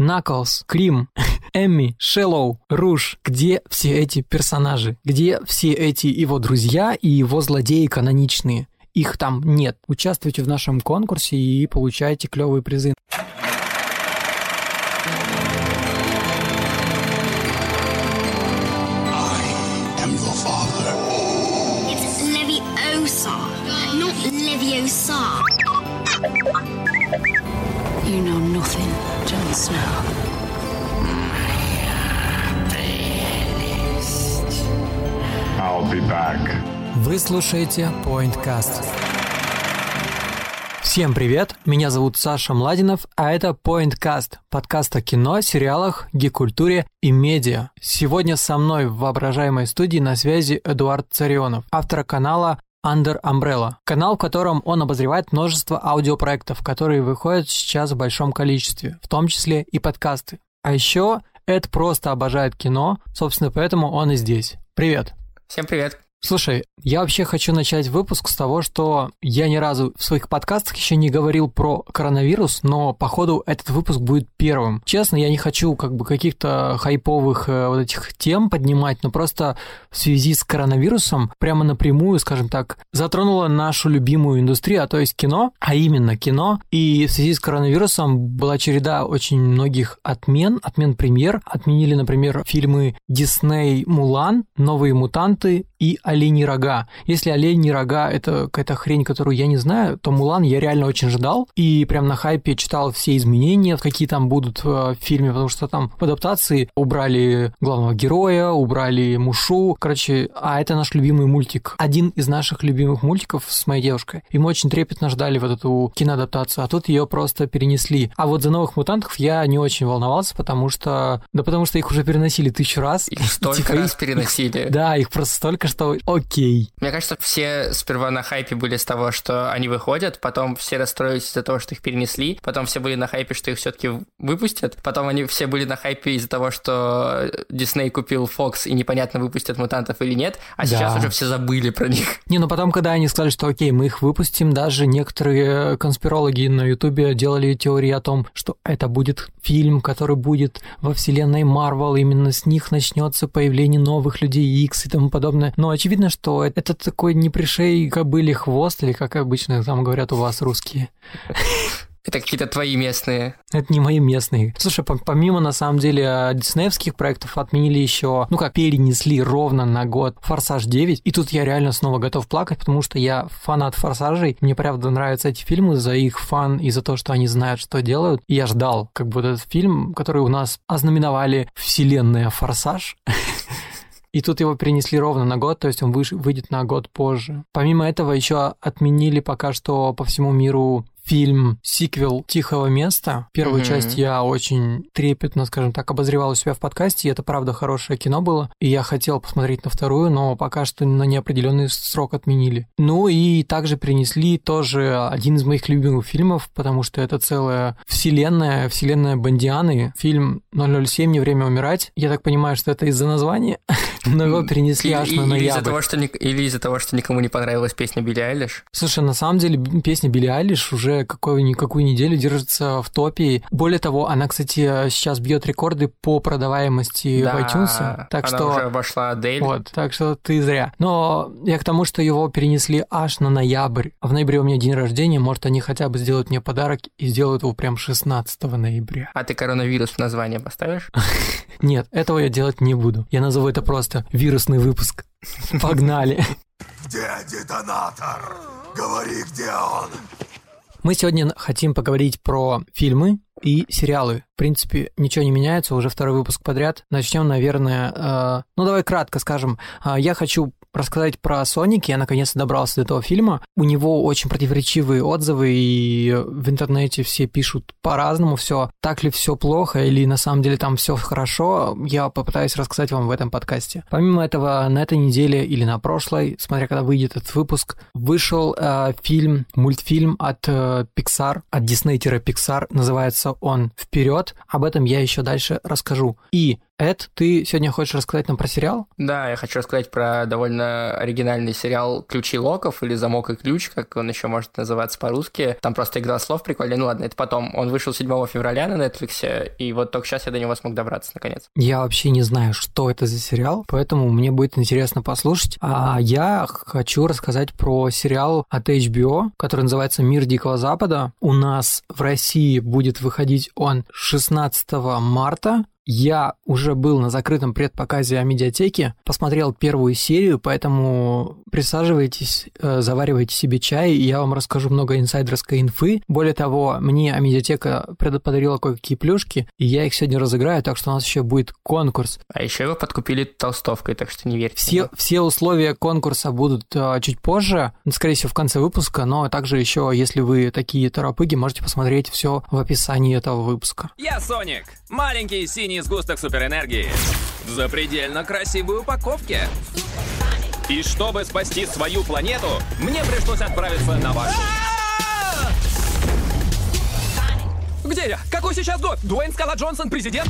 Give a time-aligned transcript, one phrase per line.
[0.00, 1.10] Наклз, Крим,
[1.52, 3.18] Эмми, Шеллоу, Руш.
[3.22, 4.96] Где все эти персонажи?
[5.04, 8.66] Где все эти его друзья и его злодеи каноничные?
[8.94, 9.76] Их там нет.
[9.88, 12.94] Участвуйте в нашем конкурсе и получайте клевые призы.
[37.20, 38.82] Слушаете PointCast.
[40.80, 47.12] Всем привет, меня зовут Саша Младинов, а это PointCast, подкаст о кино, сериалах, гик-культуре и
[47.12, 47.70] медиа.
[47.80, 54.16] Сегодня со мной в воображаемой студии на связи Эдуард Царионов, автор канала Under Umbrella, канал,
[54.16, 59.62] в котором он обозревает множество аудиопроектов, которые выходят сейчас в большом количестве, в том числе
[59.62, 60.40] и подкасты.
[60.62, 64.56] А еще Эд просто обожает кино, собственно, поэтому он и здесь.
[64.74, 65.12] Привет!
[65.46, 66.00] Всем привет.
[66.22, 70.76] Слушай, я вообще хочу начать выпуск с того, что я ни разу в своих подкастах
[70.76, 74.82] еще не говорил про коронавирус, но походу этот выпуск будет первым.
[74.84, 79.56] Честно, я не хочу как бы каких-то хайповых э, вот этих тем поднимать, но просто
[79.90, 85.16] в связи с коронавирусом прямо напрямую, скажем так, затронула нашу любимую индустрию, а то есть
[85.16, 86.60] кино, а именно кино.
[86.70, 91.40] И в связи с коронавирусом была череда очень многих отмен, отмен премьер.
[91.46, 96.86] Отменили, например, фильмы Дисней «Мулан», «Новые мутанты» и «Олени рога».
[97.06, 101.08] Если «Олени рога»— это какая-то хрень, которую я не знаю, то «Мулан» я реально очень
[101.10, 101.48] ждал.
[101.56, 105.92] И прям на хайпе читал все изменения, какие там будут в фильме, потому что там
[105.98, 109.76] в адаптации убрали главного героя, убрали Мушу.
[109.80, 111.74] Короче, а это наш любимый мультик.
[111.78, 114.22] Один из наших любимых мультиков с моей девушкой.
[114.30, 118.12] И мы очень трепетно ждали вот эту киноадаптацию, а тут ее просто перенесли.
[118.16, 121.22] А вот за «Новых мутантов» я не очень волновался, потому что...
[121.32, 123.08] Да потому что их уже переносили тысячу раз.
[123.08, 124.68] Их столько Типа, раз их- переносили.
[124.68, 126.70] Да, их просто столько, что окей.
[126.80, 131.28] Мне кажется, все сперва на хайпе были с того, что они выходят, потом все расстроились
[131.30, 135.08] из-за того, что их перенесли, потом все были на хайпе, что их все-таки выпустят, потом
[135.08, 140.00] они все были на хайпе из-за того, что Дисней купил Fox и непонятно выпустят мутантов
[140.02, 140.98] или нет, а сейчас Да.
[140.98, 142.06] уже все забыли про них.
[142.26, 146.62] Не, ну потом, когда они сказали, что окей, мы их выпустим, даже некоторые конспирологи на
[146.62, 152.32] Ютубе делали теории о том, что это будет фильм, который будет во вселенной Марвел, именно
[152.32, 155.52] с них начнется появление новых людей X и тому подобное.
[155.60, 160.16] Но очевидно, что это такой не пришей кобыли хвост, или как обычно там говорят у
[160.16, 160.88] вас русские.
[162.02, 163.34] Это какие-то твои местные.
[163.52, 164.54] Это не мои местные.
[164.56, 169.84] Слушай, по- помимо, на самом деле, диснеевских проектов отменили еще, ну как, перенесли ровно на
[169.84, 174.38] год «Форсаж 9», и тут я реально снова готов плакать, потому что я фанат «Форсажей»,
[174.40, 177.82] мне правда нравятся эти фильмы за их фан и за то, что они знают, что
[177.82, 182.96] делают, и я ждал, как бы этот фильм, который у нас ознаменовали «Вселенная Форсаж»,
[184.12, 187.44] и тут его перенесли ровно на год, то есть он выйдет на год позже.
[187.52, 193.26] Помимо этого еще отменили пока что по всему миру фильм сиквел «Тихого места».
[193.32, 193.68] Первую Мгм.
[193.68, 197.98] часть я очень трепетно, скажем так, обозревал у себя в подкасте, и это правда хорошее
[197.98, 198.48] кино было.
[198.60, 202.68] И я хотел посмотреть на вторую, но пока что на неопределенный срок отменили.
[202.78, 208.68] Ну и также перенесли тоже один из моих любимых фильмов, потому что это целая вселенная,
[208.68, 211.06] вселенная Бондианы, фильм «007.
[211.06, 211.90] Не время умирать».
[211.96, 213.58] Я так понимаю, что это из-за названия,
[214.06, 215.64] но его перенесли аж на или из-за ноябрь.
[215.64, 218.64] того, что или из-за того, что никому не понравилась песня Билли Айлиш.
[218.70, 223.42] Слушай, на самом деле песня Билли Айлиш уже какую-никакую неделю держится в топе.
[223.50, 228.06] Более того, она, кстати, сейчас бьет рекорды по продаваемости Да, в iTunes.
[228.10, 228.50] Так она что...
[228.50, 229.42] уже обошла Адель.
[229.42, 230.72] Вот, так что ты зря.
[230.78, 233.90] Но я к тому, что его перенесли аж на ноябрь.
[234.00, 237.08] А в ноябре у меня день рождения, может, они хотя бы сделают мне подарок и
[237.08, 239.10] сделают его прям 16 ноября.
[239.14, 240.90] А ты коронавирус в название поставишь?
[241.60, 243.06] Нет, этого я делать не буду.
[243.10, 245.04] Я назову это просто вирусный выпуск.
[245.60, 246.24] Погнали.
[246.86, 248.36] Где детонатор?
[248.76, 249.90] Говори, где он?
[250.82, 254.24] Мы сегодня хотим поговорить про фильмы и сериалы.
[254.34, 256.84] В принципе, ничего не меняется, уже второй выпуск подряд.
[256.90, 259.58] Начнем, наверное, э, ну давай кратко скажем.
[259.84, 261.90] Э, я хочу рассказать про Соники.
[261.90, 263.40] Я наконец-то добрался до этого фильма.
[263.56, 268.70] У него очень противоречивые отзывы, и в интернете все пишут по-разному все.
[268.80, 273.06] Так ли все плохо, или на самом деле там все хорошо, я попытаюсь рассказать вам
[273.06, 273.84] в этом подкасте.
[273.90, 278.92] Помимо этого, на этой неделе или на прошлой, смотря когда выйдет этот выпуск, вышел э,
[279.02, 284.34] фильм, мультфильм от э, Pixar, от Disney-Pixar, называется он «Вперед».
[284.48, 286.16] Об этом я еще дальше расскажу.
[286.32, 288.86] И Эд, ты сегодня хочешь рассказать нам про сериал?
[288.96, 293.94] Да, я хочу рассказать про довольно оригинальный сериал «Ключи локов» или «Замок и ключ», как
[293.96, 295.58] он еще может называться по-русски.
[295.60, 296.78] Там просто игра слов прикольная.
[296.78, 297.54] Ну ладно, это потом.
[297.54, 301.10] Он вышел 7 февраля на Netflix, и вот только сейчас я до него смог добраться,
[301.12, 301.50] наконец.
[301.54, 305.58] Я вообще не знаю, что это за сериал, поэтому мне будет интересно послушать.
[305.60, 311.12] А я хочу рассказать про сериал от HBO, который называется «Мир Дикого Запада».
[311.20, 318.18] У нас в России будет выходить он 16 марта, я уже был на закрытом предпоказе
[318.18, 324.70] о медиатеке, посмотрел первую серию, поэтому присаживайтесь, э, заваривайте себе чай, и я вам расскажу
[324.70, 326.02] много инсайдерской инфы.
[326.06, 330.94] Более того, мне медиатека подарила кое-какие плюшки, и я их сегодня разыграю, так что у
[330.94, 332.20] нас еще будет конкурс.
[332.32, 334.56] А еще его подкупили толстовкой, так что не верьте.
[334.56, 339.58] Все, все условия конкурса будут э, чуть позже, скорее всего, в конце выпуска, но также
[339.58, 343.90] еще, если вы такие торопыги, можете посмотреть все в описании этого выпуска.
[343.96, 346.88] Я Соник, маленький синий сгусток суперэнергии
[347.46, 349.48] в запредельно красивой упаковке.
[350.68, 354.38] И чтобы спасти свою планету, мне пришлось отправиться на вашу.
[357.84, 358.20] Где я?
[358.30, 358.98] Какой сейчас год?
[359.02, 360.28] Дуэйн Скала Джонсон президент?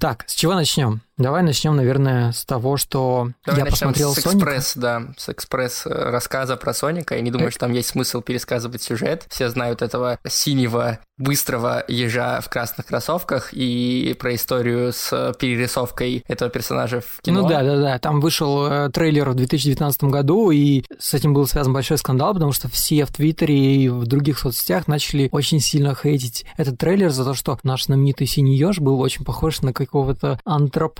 [0.00, 1.02] Так, с чего начнем?
[1.16, 4.38] Давай начнем, наверное, с того, что Давай я посмотрел с Соника.
[4.38, 7.14] экспресс, да, с экспресс э, рассказа про Соника.
[7.14, 9.26] Я не думаю, что там есть смысл пересказывать сюжет.
[9.28, 16.50] Все знают этого синего быстрого ежа в красных кроссовках и про историю с перерисовкой этого
[16.50, 17.42] персонажа в кино.
[17.42, 17.98] Ну да, да, да.
[18.00, 22.50] Там вышел э, трейлер в 2019 году, и с этим был связан большой скандал, потому
[22.52, 27.24] что все в Твиттере и в других соцсетях начали очень сильно хейтить этот трейлер за
[27.24, 30.40] то, что наш знаменитый синий еж был очень похож на какого-то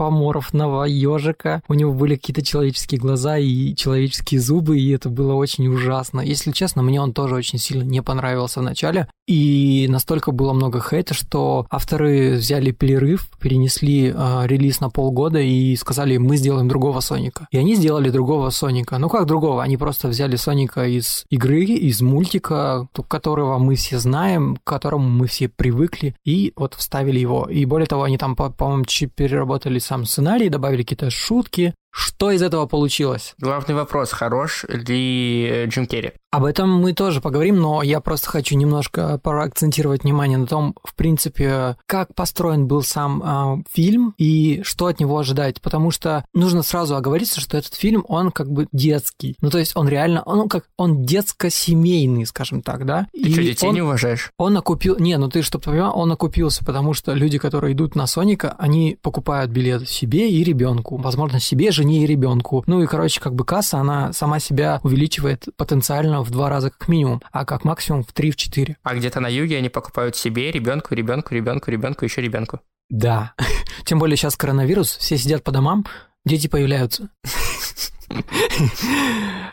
[0.04, 1.62] антропоморфного ежика.
[1.68, 6.20] У него были какие-то человеческие глаза и человеческие зубы, и это было очень ужасно.
[6.20, 9.08] Если честно, мне он тоже очень сильно не понравился в начале.
[9.26, 15.74] И настолько было много хейта, что авторы взяли перерыв, перенесли э, релиз на полгода и
[15.76, 17.46] сказали, мы сделаем другого Соника.
[17.50, 18.98] И они сделали другого Соника.
[18.98, 19.62] Ну как другого?
[19.62, 25.26] Они просто взяли Соника из игры, из мультика, которого мы все знаем, к которому мы
[25.26, 27.48] все привыкли, и вот вставили его.
[27.48, 28.84] И более того, они там, по-моему,
[29.16, 33.34] переработали сам сценарий, добавили какие-то шутки, что из этого получилось?
[33.38, 36.12] Главный вопрос, хорош ли э, Джим Керри?
[36.32, 40.96] Об этом мы тоже поговорим, но я просто хочу немножко проакцентировать внимание на том, в
[40.96, 46.64] принципе, как построен был сам э, фильм и что от него ожидать, потому что нужно
[46.64, 49.36] сразу оговориться, что этот фильм, он как бы детский.
[49.40, 53.06] Ну, то есть он реально, он как, он детско-семейный, скажем так, да?
[53.12, 54.32] Ты и что, детей он, не уважаешь?
[54.36, 58.08] Он окупил, не, ну ты, чтобы понимал, он окупился, потому что люди, которые идут на
[58.08, 62.64] Соника, они покупают билет себе и ребенку, возможно, себе же жене и ребенку.
[62.66, 66.88] Ну и, короче, как бы касса, она сама себя увеличивает потенциально в два раза как
[66.88, 68.76] минимум, а как максимум в три, в четыре.
[68.82, 72.60] А где-то на юге они покупают себе, ребенку, ребенку, ребенку, ребенку, еще ребенку.
[72.88, 73.34] Да.
[73.84, 75.84] Тем более сейчас коронавирус, все сидят по домам,
[76.24, 77.10] дети появляются.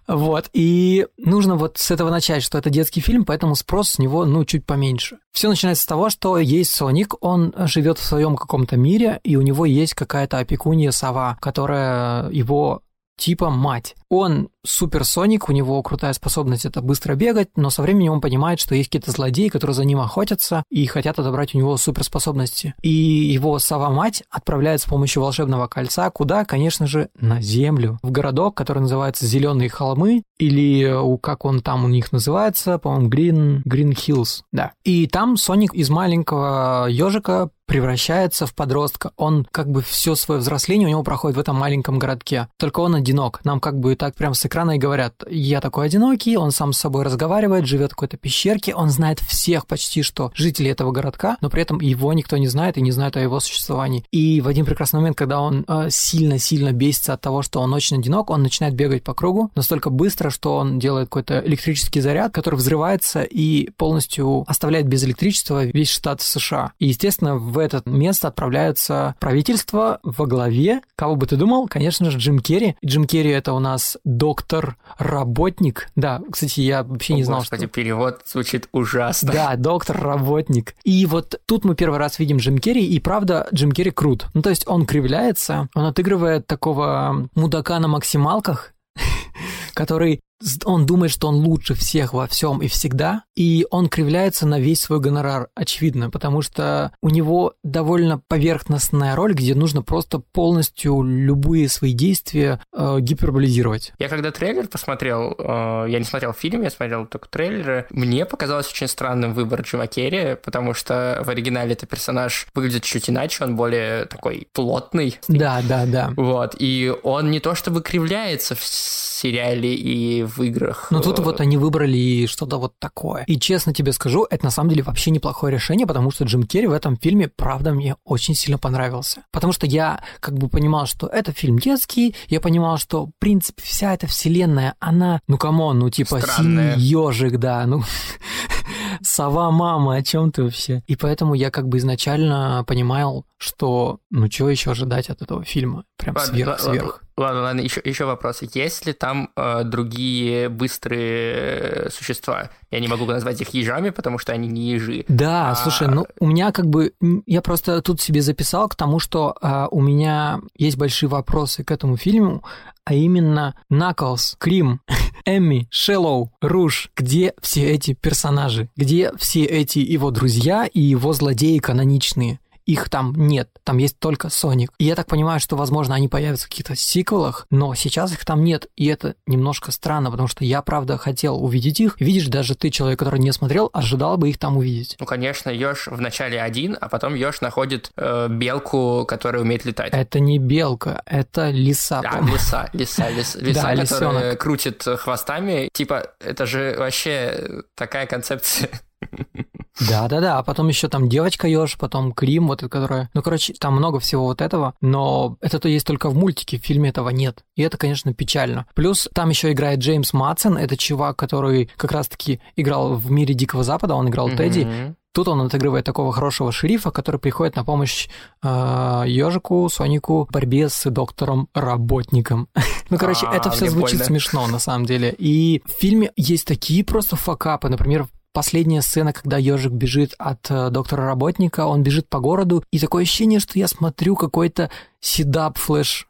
[0.07, 4.25] Вот, и нужно вот с этого начать, что это детский фильм, поэтому спрос с него,
[4.25, 5.19] ну, чуть поменьше.
[5.31, 9.41] Все начинается с того, что есть Соник, он живет в своем каком-то мире, и у
[9.41, 12.81] него есть какая-то опекунья сова, которая его
[13.17, 13.95] типа мать.
[14.11, 18.75] Он суперсоник, у него крутая способность это быстро бегать, но со временем он понимает, что
[18.75, 22.75] есть какие-то злодеи, которые за ним охотятся и хотят отобрать у него суперспособности.
[22.81, 26.43] И его сова-мать отправляет с помощью волшебного кольца куда?
[26.43, 27.99] Конечно же, на Землю.
[28.03, 33.61] В городок, который называется Зеленые холмы, или как он там у них называется, по-моему, Green,
[33.63, 34.73] Green Hills, да.
[34.83, 39.11] И там Соник из маленького ежика превращается в подростка.
[39.15, 42.49] Он как бы все свое взросление у него проходит в этом маленьком городке.
[42.57, 43.39] Только он одинок.
[43.45, 46.79] Нам как бы так прям с экрана и говорят, я такой одинокий, он сам с
[46.79, 51.51] собой разговаривает, живет в какой-то пещерке, он знает всех почти что жителей этого городка, но
[51.51, 54.03] при этом его никто не знает и не знает о его существовании.
[54.11, 57.99] И в один прекрасный момент, когда он э, сильно-сильно бесится от того, что он очень
[57.99, 62.55] одинок, он начинает бегать по кругу настолько быстро, что он делает какой-то электрический заряд, который
[62.55, 66.71] взрывается и полностью оставляет без электричества весь штат США.
[66.79, 72.17] И, естественно, в это место отправляется правительство во главе, кого бы ты думал, конечно же,
[72.17, 72.75] Джим Керри.
[72.83, 75.89] Джим Керри это у нас до доктор-работник.
[75.95, 77.73] Да, кстати, я вообще О, не знал, господи, что...
[77.73, 79.33] перевод звучит ужасно.
[79.33, 80.75] Да, доктор-работник.
[80.83, 84.27] И вот тут мы первый раз видим Джим Керри, и правда, Джим Керри крут.
[84.33, 88.73] Ну, то есть он кривляется, он отыгрывает такого мудака на максималках,
[89.73, 90.21] который
[90.65, 94.81] он думает, что он лучше всех во всем и всегда, и он кривляется на весь
[94.81, 101.69] свой гонорар, очевидно, потому что у него довольно поверхностная роль, где нужно просто полностью любые
[101.69, 103.93] свои действия э, гиперболизировать.
[103.99, 108.69] Я когда трейлер посмотрел, э, я не смотрел фильм, я смотрел только трейлеры, мне показалось
[108.69, 113.55] очень странным выбор Джима Керри, потому что в оригинале это персонаж выглядит чуть иначе, он
[113.55, 115.19] более такой плотный.
[115.27, 116.13] Да, да, да.
[116.15, 120.87] Вот, и он не то чтобы кривляется в сериале и в играх.
[120.91, 123.23] Но тут вот они выбрали что-то вот такое.
[123.27, 126.67] И честно тебе скажу, это на самом деле вообще неплохое решение, потому что Джим Керри
[126.67, 129.23] в этом фильме, правда, мне очень сильно понравился.
[129.31, 133.61] Потому что я как бы понимал, что это фильм детский, я понимал, что, в принципе,
[133.63, 136.75] вся эта вселенная, она, ну, come on, ну, типа, Странная.
[136.75, 137.83] синий ежик, да, ну,
[139.03, 140.83] сова мама, о чем ты вообще?
[140.87, 145.85] И поэтому я как бы изначально понимал, что ну чего еще ожидать от этого фильма?
[145.97, 147.03] Прям Ладно, сверх, ладно, сверх.
[147.17, 148.41] Ладно, ладно, еще, еще вопрос.
[148.53, 152.49] Есть ли там э, другие быстрые э, существа?
[152.71, 155.05] Я не могу назвать их ежами, потому что они не ежи.
[155.07, 156.93] Да, А- слушай, ну у меня как бы
[157.25, 161.71] я просто тут себе записал к тому, что а, у меня есть большие вопросы к
[161.71, 162.43] этому фильму,
[162.85, 164.81] а именно Наклз, Крим,
[165.25, 166.89] Эмми, Шеллоу, Руш.
[166.95, 168.69] Где все эти персонажи?
[168.75, 172.39] Где все эти его друзья и его злодеи каноничные?
[172.65, 174.71] Их там нет, там есть только Соник.
[174.77, 178.43] И я так понимаю, что, возможно, они появятся в каких-то сиквелах, но сейчас их там
[178.43, 181.99] нет, и это немножко странно, потому что я, правда, хотел увидеть их.
[181.99, 184.95] Видишь, даже ты, человек, который не смотрел, ожидал бы их там увидеть.
[184.99, 189.93] Ну, конечно, еж в начале один, а потом еж находит э, белку, которая умеет летать.
[189.93, 191.99] Это не белка, это лиса.
[191.99, 192.33] А, по-моему.
[192.33, 195.69] лиса, лиса, лиса, лиса Да, которая крутит хвостами.
[195.73, 198.69] Типа, это же вообще такая концепция.
[199.79, 200.37] Да, да, да.
[200.37, 203.09] А потом еще там девочка еж, потом Крим, вот это, которая.
[203.13, 204.73] Ну, короче, там много всего вот этого.
[204.81, 207.43] Но это то есть только в мультике, в фильме этого нет.
[207.55, 208.65] И это, конечно, печально.
[208.75, 210.57] Плюс там еще играет Джеймс Матсон.
[210.57, 214.61] Это чувак, который как раз-таки играл в мире Дикого Запада, он играл Тедди.
[214.65, 214.95] Мгм.
[215.13, 218.07] Тут он отыгрывает такого хорошего шерифа, который приходит на помощь
[219.05, 222.47] ежику, Сонику в борьбе с доктором Роботником.
[222.89, 224.05] Ну, короче, А, это все звучит больно.
[224.05, 225.15] смешно на самом деле.
[225.17, 227.69] И в фильме есть такие просто факапы.
[227.69, 232.79] Например, Последняя сцена, когда ежик бежит от э, доктора Роботника, он бежит по городу, и
[232.79, 234.69] такое ощущение, что я смотрю какой-то
[235.01, 236.07] CW Flash.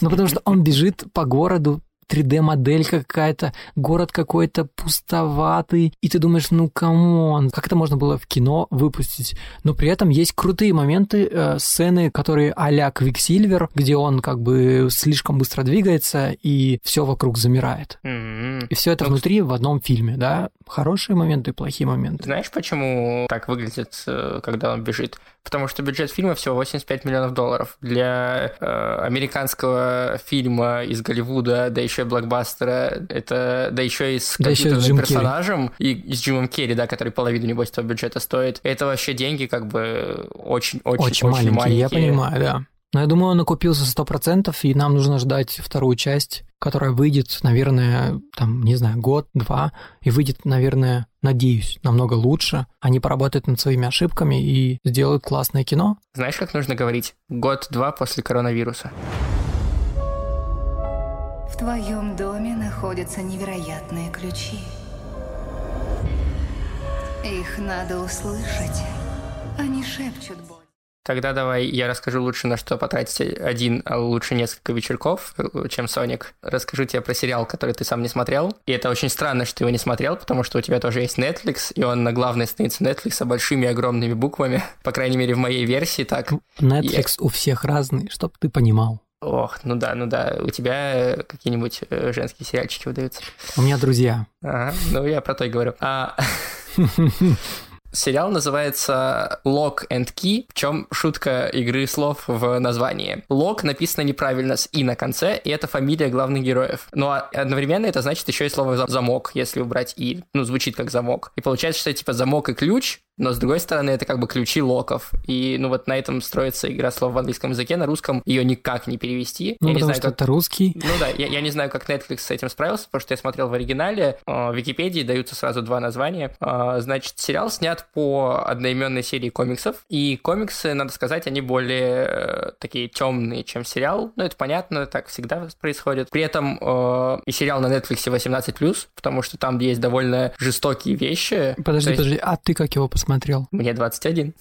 [0.00, 6.50] Ну, потому что он бежит по городу, 3D-моделька какая-то, город какой-то пустоватый, и ты думаешь,
[6.50, 9.36] ну come on, как это можно было в кино выпустить?
[9.64, 14.88] Но при этом есть крутые моменты, э, сцены, которые а-ля Квиксильвер, где он как бы
[14.90, 17.98] слишком быстро двигается, и все вокруг замирает.
[18.02, 18.66] Мгм.
[18.66, 20.50] И все это Ну, внутри в одном фильме, да?
[20.66, 22.24] Хорошие моменты и плохие моменты.
[22.24, 25.18] Знаешь, почему так выглядит, э, когда он бежит?
[25.44, 27.76] Потому что бюджет фильма всего 85 миллионов долларов.
[27.80, 34.36] Для э, американского фильма из Голливуда, да еще и блокбастера, это, да еще и с
[34.38, 35.08] Да еще и с компьютерным Джим Керри.
[35.08, 38.60] персонажем, и, с Джимом Керри, да, который половину, небось, этого бюджета стоит.
[38.62, 42.64] Это вообще деньги как бы очень-очень Очень, маленькие, я понимаю, да.
[42.92, 47.38] Но я думаю, он окупился сто процентов, и нам нужно ждать вторую часть, которая выйдет,
[47.42, 52.66] наверное, там, не знаю, год-два, и выйдет, наверное, надеюсь, намного лучше.
[52.80, 55.98] Они поработают над своими ошибками и сделают классное кино.
[56.14, 57.14] Знаешь, как нужно говорить?
[57.28, 58.90] Год-два после коронавируса.
[61.56, 64.58] В твоем доме находятся невероятные ключи.
[67.24, 68.82] Их надо услышать.
[69.56, 70.58] Они шепчут боль.
[71.02, 75.34] Тогда давай я расскажу лучше, на что потратить один, а лучше несколько вечерков,
[75.70, 76.34] чем Соник.
[76.42, 78.54] Расскажу тебе про сериал, который ты сам не смотрел.
[78.66, 81.18] И это очень странно, что ты его не смотрел, потому что у тебя тоже есть
[81.18, 84.62] Netflix, и он на главной странице Netflix большими огромными буквами.
[84.82, 86.34] По крайней мере, в моей версии так.
[86.60, 89.00] Netflix у всех разный, чтоб ты понимал.
[89.26, 90.36] Ох, ну да, ну да.
[90.40, 93.22] У тебя э, какие-нибудь э, женские сериальчики выдаются.
[93.56, 94.26] У меня друзья.
[94.40, 95.74] Ага, ну я про то и говорю.
[95.80, 96.16] А,
[97.92, 103.24] Сериал называется Lock and Key, в чем шутка игры слов в названии.
[103.28, 106.86] Lock написано неправильно с «и» на конце, и это фамилия главных героев.
[106.92, 110.22] Но а- одновременно это значит еще и слово «за- «замок», если убрать «и».
[110.34, 111.32] Ну, звучит как «замок».
[111.36, 114.26] И получается, что это типа «замок» и «ключ», но с другой стороны это как бы
[114.26, 115.12] ключи локов.
[115.26, 118.86] И ну вот на этом строится игра слов в английском языке, на русском ее никак
[118.86, 119.56] не перевести.
[119.60, 120.12] Ну, я не потому знаю, что как...
[120.14, 120.72] это русский.
[120.74, 123.48] Ну да, я, я не знаю, как Netflix с этим справился, потому что я смотрел
[123.48, 124.18] в оригинале.
[124.26, 126.34] Э, В Википедии даются сразу два названия.
[126.40, 129.76] Э, Значит, сериал снят по одноименной серии комиксов.
[129.88, 134.12] И комиксы, надо сказать, они более э, такие темные, чем сериал.
[134.16, 136.10] Ну, это понятно, так всегда происходит.
[136.10, 141.54] При этом э, и сериал на Netflix 18+, потому что там есть довольно жестокие вещи.
[141.64, 143.05] Подожди, есть подожди, а ты как его посмотрел?
[143.50, 144.34] Мне 21.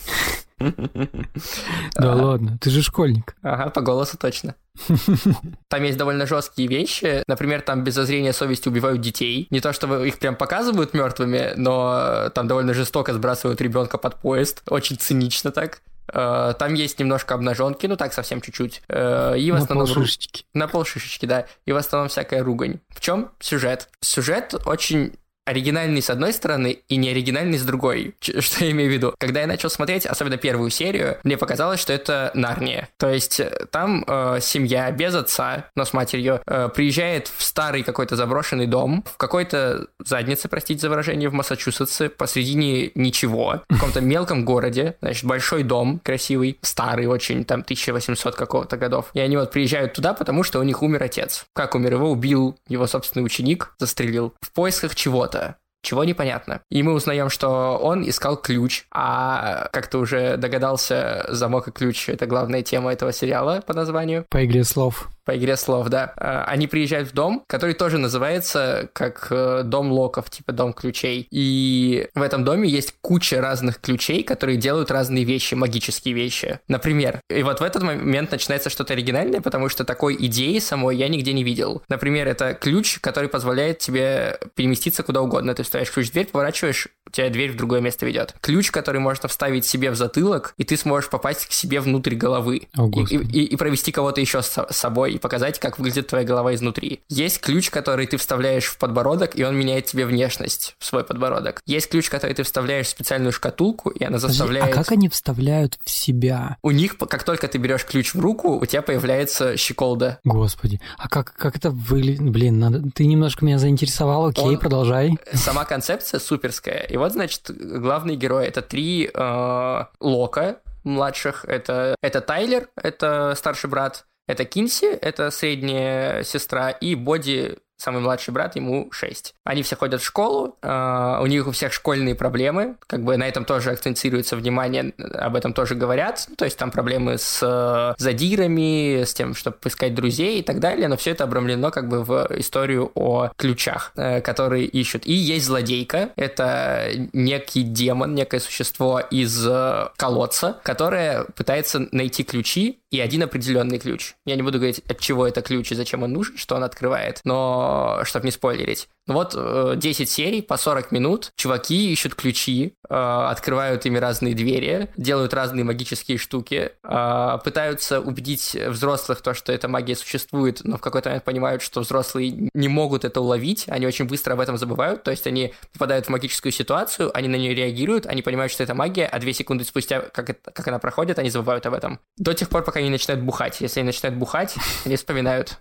[1.95, 3.35] Да ладно, ты же школьник.
[3.41, 4.55] Ага, по голосу точно.
[5.69, 7.23] Там есть довольно жесткие вещи.
[7.27, 9.47] Например, там без зазрения совести убивают детей.
[9.49, 14.63] Не то, чтобы их прям показывают мертвыми, но там довольно жестоко сбрасывают ребенка под поезд.
[14.69, 15.81] Очень цинично так.
[16.13, 18.81] Э, Там есть немножко обнаженки, ну так совсем чуть-чуть.
[18.89, 19.87] Э, И в На основном...
[19.87, 20.45] полшишечки.
[20.53, 21.45] На полшишечки, да.
[21.65, 22.79] И в основном всякая ругань.
[22.89, 23.89] В чем сюжет?
[24.01, 25.13] Сюжет очень
[25.45, 28.15] оригинальный с одной стороны и не оригинальный с другой.
[28.19, 29.13] Ч- Что я имею в виду?
[29.19, 32.89] Когда я начал смотреть, особенно первую серию, мне показалось, что это Нарния.
[32.97, 37.83] То есть э, там э, семья без отца, но с матерью, э, приезжает в старый
[37.83, 44.01] какой-то заброшенный дом, в какой-то заднице, простите за выражение, в Массачусетсе, посредине ничего, в каком-то
[44.01, 49.09] мелком городе, значит, большой дом, красивый, старый очень, там 1800 какого-то годов.
[49.13, 51.45] И они вот приезжают туда, потому что у них умер отец.
[51.53, 51.93] Как умер?
[51.93, 54.33] Его убил его собственный ученик, застрелил.
[54.41, 55.34] В поисках чего-то.
[55.81, 56.61] Чего непонятно.
[56.71, 62.09] И мы узнаем, что он искал ключ, а как ты уже догадался, замок и ключ—
[62.09, 65.09] это главная тема этого сериала по названию По игре слов.
[65.25, 66.13] По игре слов, да.
[66.17, 71.27] А, Они приезжают в дом, который тоже называется как э, дом локов, типа дом ключей.
[71.31, 76.59] И в этом доме есть куча разных ключей, которые делают разные вещи, магические вещи.
[76.67, 81.07] Например, и вот в этот момент начинается что-то оригинальное, потому что такой идеи самой я
[81.07, 81.81] нигде не видел.
[81.89, 85.53] Например, это ключ, который позволяет тебе переместиться куда угодно.
[85.55, 88.33] Ты вставляешь ключ в дверь, поворачиваешь, у тебя дверь в другое место ведет.
[88.41, 92.67] Ключ, который можно вставить себе в затылок, и ты сможешь попасть к себе внутрь головы.
[92.77, 96.53] О, И- и, и- провести кого-то еще с собой и показать, как выглядит твоя голова
[96.53, 97.01] изнутри.
[97.09, 101.61] Есть ключ, который ты вставляешь в подбородок, и он меняет тебе внешность в свой подбородок.
[101.65, 104.75] Есть ключ, который ты вставляешь в специальную шкатулку, и она Подожди, заставляет...
[104.75, 106.57] а как они вставляют в себя?
[106.61, 110.19] У них, как только ты берешь ключ в руку, у тебя появляется щеколда.
[110.23, 112.29] Господи, а как, как это выглядит?
[112.29, 112.83] Блин, надо...
[112.93, 115.17] ты немножко меня заинтересовал, окей, Он- продолжай.
[115.33, 116.85] Сама концепция суперская.
[116.89, 121.45] И вот, значит, главный герой— это три э, Лока младших.
[121.45, 124.05] Это, это Тайлер, это старший брат.
[124.27, 126.71] Это Кинси, это средняя сестра.
[126.71, 129.33] И Боди, самый младший брат, ему 6.
[129.43, 133.27] Они все ходят в школу, э, у них у всех школьные проблемы, как бы на
[133.27, 137.95] этом тоже акцентируется внимание, об этом тоже говорят, Ну, то есть там проблемы с э,
[137.97, 142.03] задирами, с тем, чтобы поискать друзей и так далее, но все это обрамлено как бы
[142.03, 145.05] в историю о ключах, э, которые ищут.
[145.05, 152.79] И есть злодейка, это некий демон, некое существо из э, колодца, которое пытается найти ключи
[152.91, 154.15] и один определенный ключ.
[154.25, 157.19] Я не буду говорить, от чего это ключ и зачем он нужен, что он открывает,
[157.23, 157.64] но
[158.03, 158.87] чтобы не спойлерить.
[159.07, 164.33] Ну вот э, 10 серий по 40 минут, чуваки ищут ключи, э, открывают ими разные
[164.33, 170.77] двери, делают разные магические штуки, э, пытаются убедить взрослых то, что эта магия существует, но
[170.77, 174.57] в какой-то момент понимают, что взрослые не могут это уловить, они очень быстро об этом
[174.57, 178.63] забывают, то есть они попадают в магическую ситуацию, они на нее реагируют, они понимают, что
[178.63, 181.99] это магия, а две секунды спустя, как, это- как она проходит, они забывают об этом.
[182.17, 183.61] До тех пор, пока они начинают бухать.
[183.61, 185.59] Если они начинают бухать, они вспоминают.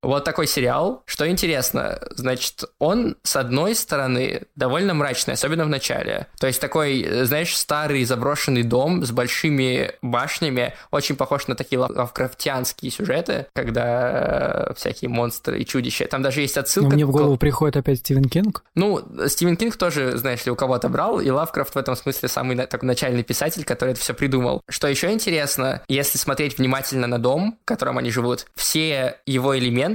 [0.00, 1.02] Вот такой сериал.
[1.06, 6.28] Что интересно, значит, он, с одной стороны, довольно мрачный, особенно в начале.
[6.38, 11.80] То есть такой, э, знаешь, старый заброшенный дом с большими башнями, очень похож на такие
[11.80, 16.06] лав- лавкрафтианские сюжеты, когда э, всякие монстры и чудища.
[16.06, 16.94] Там даже есть Но отсылка...
[16.94, 18.62] мне в к- голову приходит опять Стивен Кинг.
[18.76, 22.56] ну, Стивен Кинг тоже, знаешь ли, у кого-то брал, и Лавкрафт в этом смысле самый
[22.66, 24.62] такой начальный писатель, который это все придумал.
[24.68, 29.87] Что еще интересно, если смотреть внимательно на дом, в котором они живут, все его элементы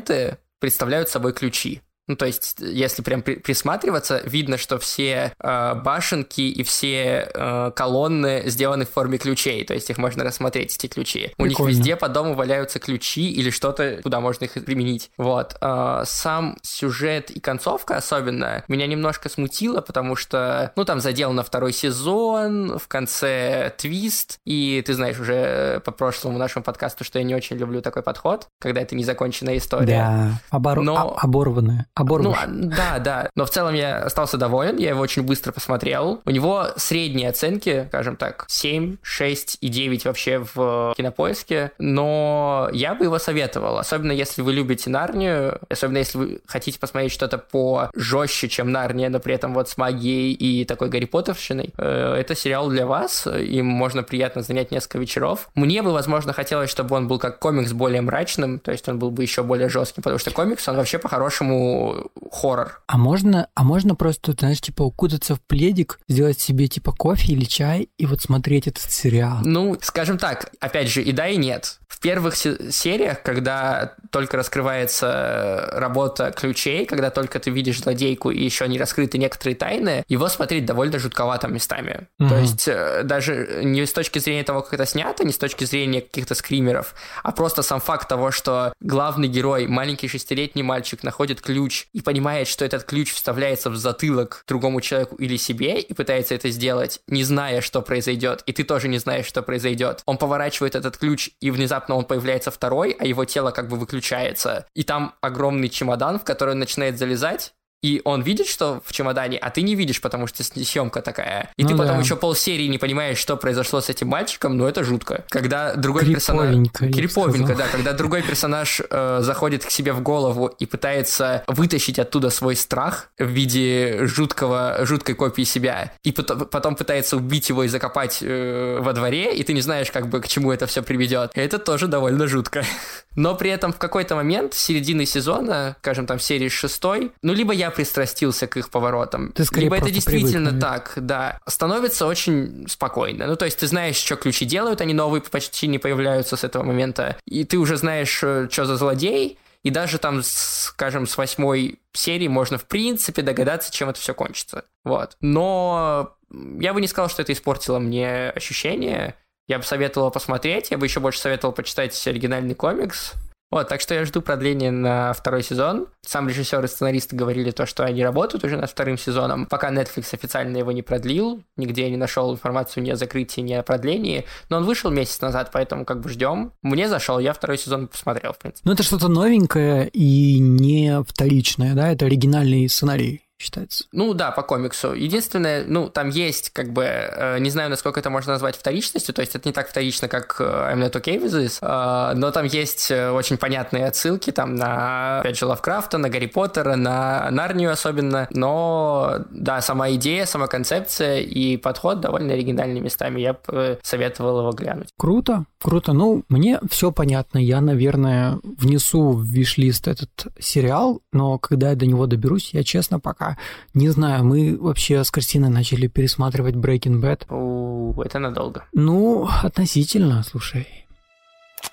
[0.60, 1.82] представляют собой ключи.
[2.08, 7.72] Ну, то есть, если прям при- присматриваться, видно, что все э, башенки и все э,
[7.76, 9.64] колонны сделаны в форме ключей.
[9.64, 11.32] То есть, их можно рассмотреть, эти ключи.
[11.38, 11.70] У них Прикольно.
[11.70, 15.12] везде по дому валяются ключи или что-то, куда можно их применить.
[15.18, 15.56] Вот.
[15.62, 21.44] Э, сам сюжет и концовка особенно меня немножко смутило, потому что, ну, там задел на
[21.44, 27.24] второй сезон, в конце твист, и ты знаешь уже по прошлому нашему подкасту, что я
[27.26, 29.86] не очень люблю такой подход, когда это незаконченная история.
[29.86, 30.82] Да, обор...
[30.82, 31.88] Но- а- оборванная.
[31.96, 32.72] Ну, Оборванная.
[32.72, 33.30] а, да, да.
[33.36, 36.22] Но в целом я остался доволен, я его очень быстро посмотрел.
[36.26, 42.96] У него средние оценки, скажем так, 7, 6 и 9 вообще в кинопоиске, но я
[42.96, 47.92] бы его советовал, особенно если вы любите Нарнию, особенно если вы хотите посмотреть что-то по
[47.94, 51.74] жестче, чем Нарния, но при этом вот с магией и такой Гарри Поттерщиной.
[51.78, 55.50] Э, Это сериал для вас, им можно приятно занять несколько вечеров.
[55.54, 59.12] Мне бы, возможно, хотелось, чтобы он был как комикс более мрачным, то есть он был
[59.12, 62.82] бы еще более жестким, потому что комикс, он вообще по-хорошему ну, хоррор.
[62.88, 67.46] А можно, а можно просто, знаешь, типа укутаться в пледик, сделать себе типа кофе или
[67.46, 69.40] чай и вот смотреть этот сериал?
[69.44, 71.80] Ну, скажем так, опять же, и да, и нет.
[71.88, 78.44] В первых се- сериях, когда только раскрывается работа ключей, когда только ты видишь злодейку и
[78.44, 82.08] еще не раскрыты некоторые тайны, его смотреть довольно жутковато местами.
[82.20, 82.30] Мгм.
[82.30, 85.66] То есть э, даже не с точки зрения того, как это снято, не с точки
[85.66, 91.42] зрения каких-то скримеров, а просто сам факт того, что главный герой, маленький шестилетний мальчик, находит
[91.42, 96.36] ключ и понимает, что этот ключ вставляется в затылок другому человеку или себе и пытается
[96.36, 100.02] это сделать, не зная, что произойдет, и ты тоже не знаешь, что произойдет.
[100.06, 104.66] Он поворачивает этот ключ, и внезапно он появляется второй, а его тело как бы выключается.
[104.74, 109.38] И там огромный чемодан, в который он начинает залезать, и он видит, что в чемодане,
[109.38, 111.52] а ты не видишь, потому что съемка такая.
[111.58, 112.02] И Ну ты потом да.
[112.02, 115.26] еще полсерии не понимаешь, что произошло с этим мальчиком, но это жутко.
[115.30, 116.70] Когда другой персонаж...
[116.74, 117.68] Криповенько, да.
[117.68, 123.10] Когда другой персонаж э, заходит к себе в голову и пытается вытащить оттуда свой страх
[123.20, 128.80] в виде жуткого, жуткой копии себя, и потом, потом пытается убить его и закопать э,
[128.80, 131.32] во дворе, и ты не знаешь, как бы к чему это все приведет.
[131.36, 132.64] Это тоже довольно жутко.
[133.18, 137.73] Но при этом в какой-то момент, середины сезона, скажем там, серии шестой, ну, либо я
[137.74, 143.28] пристрастился к их поворотам, Ты скорее либо это действительно привык, так, да, становится очень спокойно.
[143.28, 146.64] Ну, то есть ты знаешь, что ключи делают, они новые почти не появляются с этого
[146.64, 152.28] момента, и ты уже знаешь, что за злодей, и даже там, скажем, с восьмой серии
[152.28, 154.66] можно, в принципе, догадаться, чем это все кончится.
[154.84, 155.16] Вот.
[155.22, 156.18] Но
[156.60, 159.16] я бы не сказал, что это испортило мне ощущение.
[159.48, 163.14] Я бы советовал посмотреть, я бы еще больше советовал почитать оригинальный комикс.
[163.54, 165.86] Вот, так что я жду продления на второй сезон.
[166.02, 169.46] Сам режиссер и сценаристы говорили то, что они работают уже над вторым сезоном.
[169.46, 173.54] Пока Netflix официально его не продлил, нигде я не нашел информацию ни о закрытии, ни
[173.54, 174.26] о продлении.
[174.50, 176.52] Но он вышел месяц назад, поэтому как бы ждем.
[176.64, 178.68] Мне зашел, я второй сезон посмотрел, в принципе.
[178.68, 181.92] Ну, это что-то новенькое и не вторичное, да?
[181.92, 183.86] Это оригинальный сценарий считается.
[183.92, 184.94] Ну да, по комиксу.
[184.94, 189.22] Единственное, ну там есть как бы, э, не знаю, насколько это можно назвать вторичностью, то
[189.22, 192.46] есть это не так вторично, как э, I'm Not Okay With This, э, но там
[192.46, 197.72] есть э, очень понятные отсылки там на, опять же, Лавкрафта, на Гарри Поттера, на Нарнию
[197.72, 203.78] особенно, но да, сама идея, сама концепция и подход довольно оригинальными местами, я бы э,
[203.82, 204.90] советовал его глянуть.
[204.98, 205.94] Круто, круто.
[205.94, 207.40] Ну, мне все понятно.
[207.40, 213.00] Я, наверное, внесу в виш-лист этот сериал, но когда я до него доберусь, я честно
[213.00, 213.33] пока
[213.74, 214.24] не знаю.
[214.26, 217.34] Мы вообще с Кристиной начали пересматривать Breaking Bad.
[217.34, 218.66] У, это надолго.
[218.74, 220.68] Ну, относительно, слушай.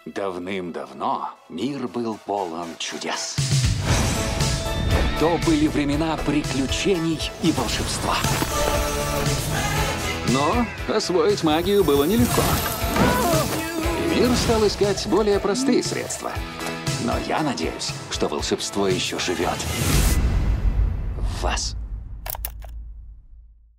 [0.07, 3.37] Давным-давно мир был полон чудес.
[5.19, 8.17] То были времена приключений и волшебства.
[10.29, 12.43] Но освоить магию было нелегко.
[13.99, 16.33] И мир стал искать более простые средства.
[17.05, 19.59] Но я надеюсь, что волшебство еще живет.
[21.43, 21.77] Вас.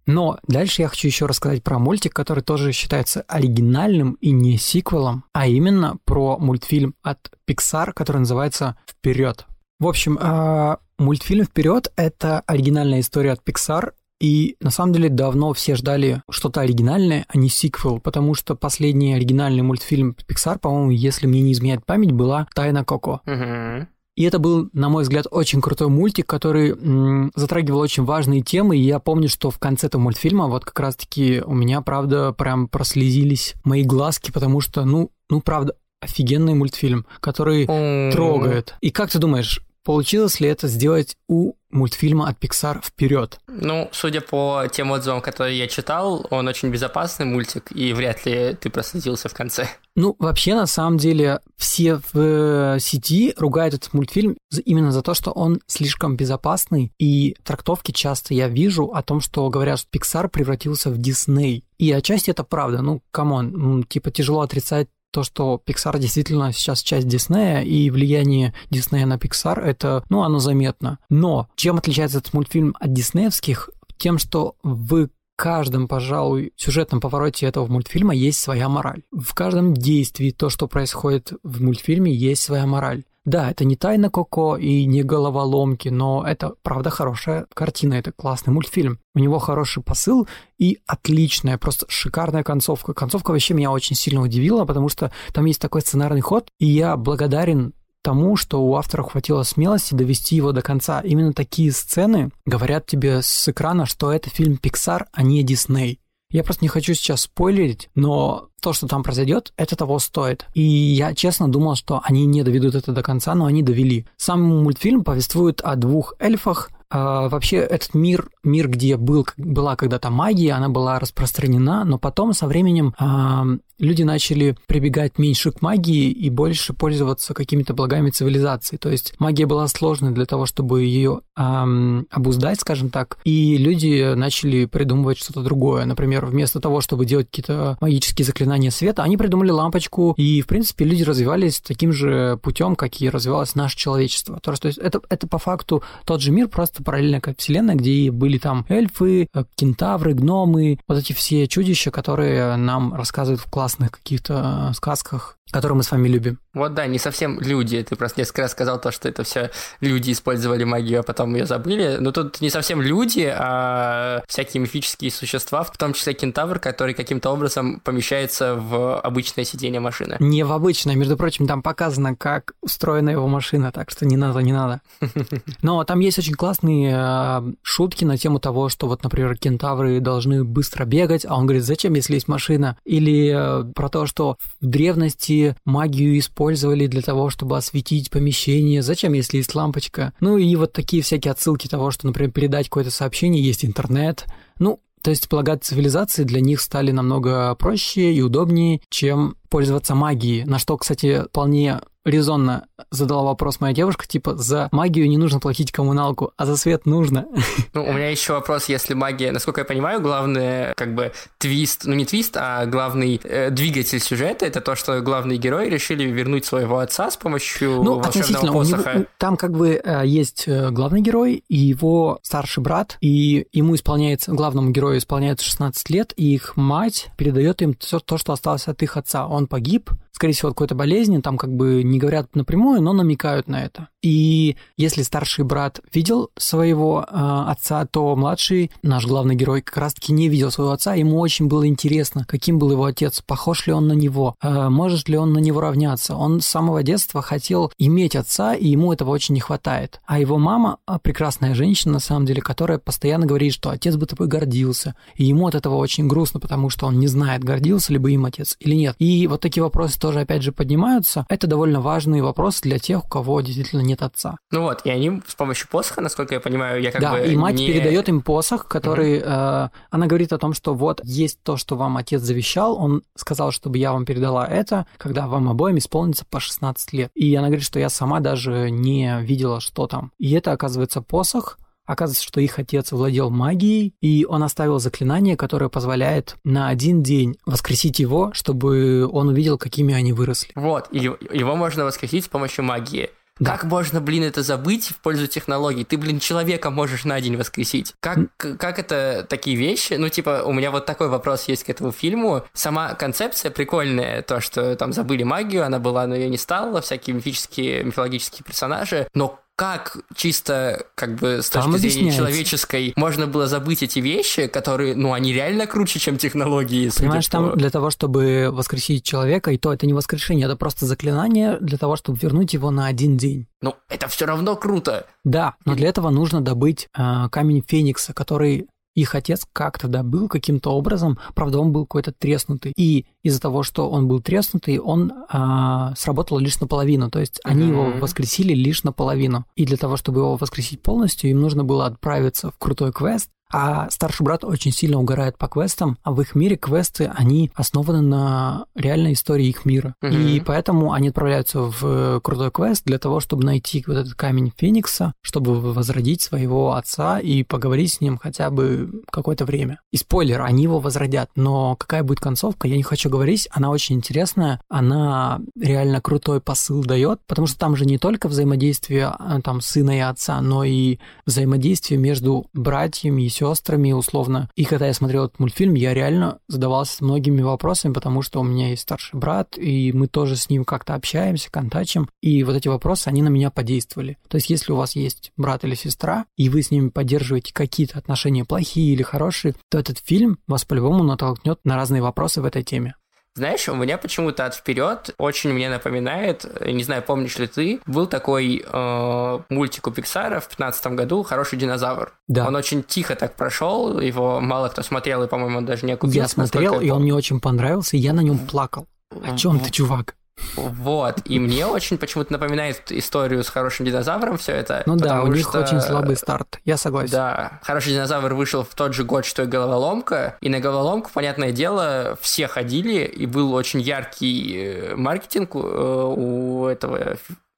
[0.06, 5.24] Но дальше я хочу еще рассказать про мультик, который тоже считается оригинальным и не сиквелом,
[5.34, 9.46] а именно про мультфильм от Pixar, который называется «Вперед».
[9.80, 15.54] В общем, а, мультфильм «Вперед»— это оригинальная история от Pixar, и на самом деле давно
[15.54, 21.26] все ждали что-то оригинальное, а не сиквел, потому что последний оригинальный мультфильм Pixar, по-моему, если
[21.26, 23.22] мне не изменяет память, была «Тайна Коко».
[23.26, 23.88] Мгм.
[24.16, 28.78] И это был, на мой взгляд, очень крутой мультик, который м, затрагивал очень важные темы.
[28.78, 32.68] И я помню, что в конце этого мультфильма вот как раз-таки у меня, правда, прям
[32.68, 37.66] прослезились мои глазки, потому что, ну, ну, правда, офигенный мультфильм, который
[38.12, 38.76] трогает.
[38.82, 43.40] И как ты думаешь, получилось ли это сделать у мультфильма от Pixar вперед?
[43.48, 48.56] Ну, судя по тем отзывам, которые я читал, он очень безопасный мультик, и вряд ли
[48.60, 49.70] ты прослезился в конце.
[49.96, 55.14] Ну, вообще, на самом деле, все в э, сети ругают этот мультфильм именно за то,
[55.14, 60.30] что он слишком безопасный, и трактовки часто я вижу о том, что говорят, что Pixar
[60.30, 61.64] превратился в Disney.
[61.78, 66.82] И отчасти это правда, ну, come on, типа тяжело отрицать то, что Pixar действительно сейчас
[66.82, 71.00] часть Диснея, и влияние Диснея на Pixar, это, ну, оно заметно.
[71.10, 73.70] Но чем отличается этот мультфильм от диснеевских?
[73.98, 79.02] Тем, что в каждом, пожалуй, сюжетном повороте этого мультфильма есть своя мораль.
[79.12, 83.04] В каждом действии то, что происходит в мультфильме, есть своя мораль.
[83.24, 88.52] Да, это не тайна Коко и не головоломки, но это, правда, хорошая картина, это классный
[88.52, 89.00] мультфильм.
[89.14, 92.94] У него хороший посыл и отличная, просто шикарная концовка.
[92.94, 96.98] Концовка вообще меня очень сильно удивила, потому что там есть такой сценарный ход, и я
[96.98, 101.02] благодарен тому, что у автора хватило смелости довести его до конца.
[101.02, 106.00] Именно такие сцены говорят тебе с экрана, что это фильм Pixar, а не Disney.
[106.32, 110.46] Я просто не хочу сейчас спойлерить, но то, что там произойдет, это того стоит.
[110.54, 114.08] И я честно думал, что они не доведут это до конца, но они довели.
[114.18, 120.54] Сам мультфильм повествует о двух эльфах, вообще этот мир, мир, где был, была когда-то магия,
[120.54, 123.46] она была распространена, но потом со временем а,
[123.82, 128.78] люди начали прибегать меньше к магии и больше пользоваться какими-то благами цивилизации.
[128.78, 134.14] То есть магия была сложной для того, чтобы ее эм, обуздать, скажем так, и люди
[134.14, 135.86] начали придумывать что-то другое.
[135.86, 140.86] Например, вместо того, чтобы делать какие-то магические заклинания света, они придумали лампочку, и, в принципе,
[140.86, 144.40] люди развивались таким же путем, как и развивалось наше человечество.
[144.42, 148.38] То есть это, это по факту тот же мир, просто параллельная как вселенная, где были
[148.38, 154.70] там эльфы, э, кентавры, гномы, вот эти все чудища, которые нам рассказывают в классных каких-то
[154.72, 156.40] э, сказках которую мы с вами любим.
[156.54, 157.82] Вот да, не совсем люди.
[157.84, 161.46] Ты просто несколько раз сказал то, что это все люди использовали магию, а потом ее
[161.46, 161.98] забыли.
[162.00, 167.30] Но тут не совсем люди, а всякие мифические существа, в том числе кентавр, который каким-то
[167.30, 170.18] образом помещается в обычное сиденье машины.
[170.20, 174.40] Не в обычное, между прочим, там показано, как устроена его машина, так что не надо,
[174.40, 174.82] не надо.
[175.62, 180.44] Но там есть очень классные э, шутки на тему того, что вот, например, кентавры должны
[180.44, 182.78] быстро бегать, а он говорит, зачем, если есть машина?
[182.86, 188.82] Или э, про то, что в древности магию использовали для того, чтобы осветить помещение.
[188.82, 190.14] Зачем, если есть лампочка?
[190.20, 194.26] Ну и вот такие всякие отсылки того, что, например, передать какое-то сообщение, есть интернет.
[194.60, 200.46] Ну, то есть полагать цивилизации для них стали намного проще и удобнее, чем пользоваться магией,
[200.46, 205.72] на что, кстати, вполне резонно задала вопрос моя девушка, типа, за магию не нужно платить
[205.72, 207.26] коммуналку, а за свет нужно.
[207.74, 211.94] Ну, у меня еще вопрос, если магия, насколько я понимаю, главный, как бы, твист, ну
[211.94, 216.80] не твист, а главный э, двигатель сюжета, это то, что главные герои решили вернуть своего
[216.80, 218.94] отца с помощью ну, волшебного посоха.
[218.94, 223.76] Него, там как бы э, есть э, главный герой и его старший брат, и ему
[223.76, 228.68] исполняется, главному герою исполняется 16 лет, и их мать передает им все то, что осталось
[228.68, 229.28] от их отца.
[229.28, 233.48] Он погиб, скорее всего, от какой-то болезни, там как бы не говорят напрямую, но намекают
[233.48, 233.88] на это.
[234.04, 240.14] И если старший брат видел своего э, отца, то младший, наш главный герой, как раз-таки
[240.14, 240.94] не видел своего отца.
[240.94, 245.10] Ему очень было интересно, каким был его отец, похож ли он на него, э, может
[245.10, 246.16] ли он на него равняться.
[246.16, 250.02] Он с самого детства хотел иметь отца, и ему этого очень не хватает.
[250.06, 254.28] А его мама прекрасная женщина, на самом деле, которая постоянно говорит, что отец бы тобой
[254.28, 254.94] гордился.
[255.16, 258.26] И ему от этого очень грустно, потому что он не знает, гордился ли бы им
[258.26, 258.96] отец или нет.
[259.00, 261.26] И вот такие вопросы тоже, опять же, поднимаются.
[261.30, 264.38] Это довольно важный вопрос для тех, у кого действительно нет отца.
[264.52, 267.36] Ну вот, и они с помощью посоха, насколько я понимаю, я как да, бы и
[267.36, 267.68] мать не...
[267.68, 269.20] передает им посох, который...
[269.20, 269.26] Угу.
[269.28, 273.52] Э, она говорит о том, что вот есть то, что вам отец завещал, он сказал,
[273.52, 277.12] чтобы я вам передала это, когда вам обоим исполнится по 16 лет.
[277.16, 280.12] И она говорит, что я сама даже не видела, что там.
[280.18, 285.70] И это, оказывается, посох, Оказывается, что их отец владел магией, и он оставил заклинание, которое
[285.70, 290.52] позволяет на один день воскресить его, чтобы он увидел, какими они выросли.
[290.56, 293.10] Вот, и его можно воскресить с помощью магии.
[293.40, 293.54] Да.
[293.54, 295.84] Как можно, блин, это забыть в пользу технологий?
[295.84, 297.96] Ты, блин, человека можешь на день воскресить.
[298.00, 299.96] Как, как это такие вещи?
[299.96, 302.44] Ну, типа, у меня вот такой вопрос есть к этому фильму.
[302.54, 307.16] Сама концепция прикольная, то, что там забыли магию, она была, но ее не стала, всякие
[307.16, 309.08] мифические, мифологические персонажи.
[309.16, 314.96] Но как чисто как бы с точки зрения человеческой можно было забыть эти вещи, которые,
[314.96, 316.90] ну, они реально круче, чем технологии.
[316.98, 317.32] Понимаешь, по...
[317.32, 321.78] там для того, чтобы воскресить человека, и то это не воскрешение, это просто заклинание для
[321.78, 323.48] того, чтобы вернуть его на один день.
[323.62, 325.06] Ну, это все равно круто.
[325.24, 330.72] Да, но для этого нужно добыть э, камень Феникса, который их отец как-то добыл каким-то
[330.72, 332.74] образом, правда, он был какой-то треснутый.
[332.76, 337.10] И из-за того, что он был треснутый, он а, сработал лишь наполовину.
[337.10, 337.70] То есть они mm-hmm.
[337.70, 339.46] его воскресили лишь наполовину.
[339.56, 343.90] И для того, чтобы его воскресить полностью, им нужно было отправиться в крутой квест, а
[343.90, 348.66] старший брат очень сильно угорает по квестам, а в их мире квесты, они основаны на
[348.76, 349.96] реальной истории их мира.
[350.02, 350.12] Угу.
[350.12, 355.14] И поэтому они отправляются в крутой квест для того, чтобы найти вот этот камень Феникса,
[355.22, 359.80] чтобы возродить своего отца и поговорить с ним хотя бы какое-то время.
[359.92, 363.96] И спойлер, они его возродят, но какая будет концовка, я не хочу говорить, она очень
[363.98, 369.62] интересная, она реально крутой посыл дает, потому что там же не только взаимодействие а, там
[369.62, 374.50] сына и отца, но и взаимодействие между братьями и сестрами, условно.
[374.56, 378.70] И когда я смотрел этот мультфильм, я реально задавался многими вопросами, потому что у меня
[378.70, 382.08] есть старший брат, и мы тоже с ним как-то общаемся, контачим.
[382.22, 384.18] И вот эти вопросы, они на меня подействовали.
[384.28, 387.98] То есть, если у вас есть брат или сестра, и вы с ними поддерживаете какие-то
[387.98, 392.64] отношения плохие или хорошие, то этот фильм вас по-любому натолкнет на разные вопросы в этой
[392.64, 392.96] теме.
[393.36, 398.06] Знаешь, у меня почему-то от вперед очень мне напоминает, не знаю, помнишь ли ты, был
[398.06, 402.14] такой э, мультик у Пиксара в 2015 году «Хороший динозавр».
[402.28, 402.48] Да.
[402.48, 406.20] Он очень тихо так прошел, его мало кто смотрел, и, по-моему, он даже не окупился.
[406.20, 408.88] Я смотрел, и он мне очень понравился, и я на нем плакал.
[409.12, 410.16] О чем ты, чувак?
[410.56, 414.84] Вот, и мне очень почему-то напоминает историю с хорошим динозавром все это.
[414.86, 417.12] Ну да, у них что- очень слабый старт, я согласен.
[417.12, 421.52] Да, хороший динозавр вышел в тот же год, что и головоломка, и на головоломку, понятное
[421.52, 427.18] дело, все ходили, и был очень яркий э, маркетинг у, э, у этого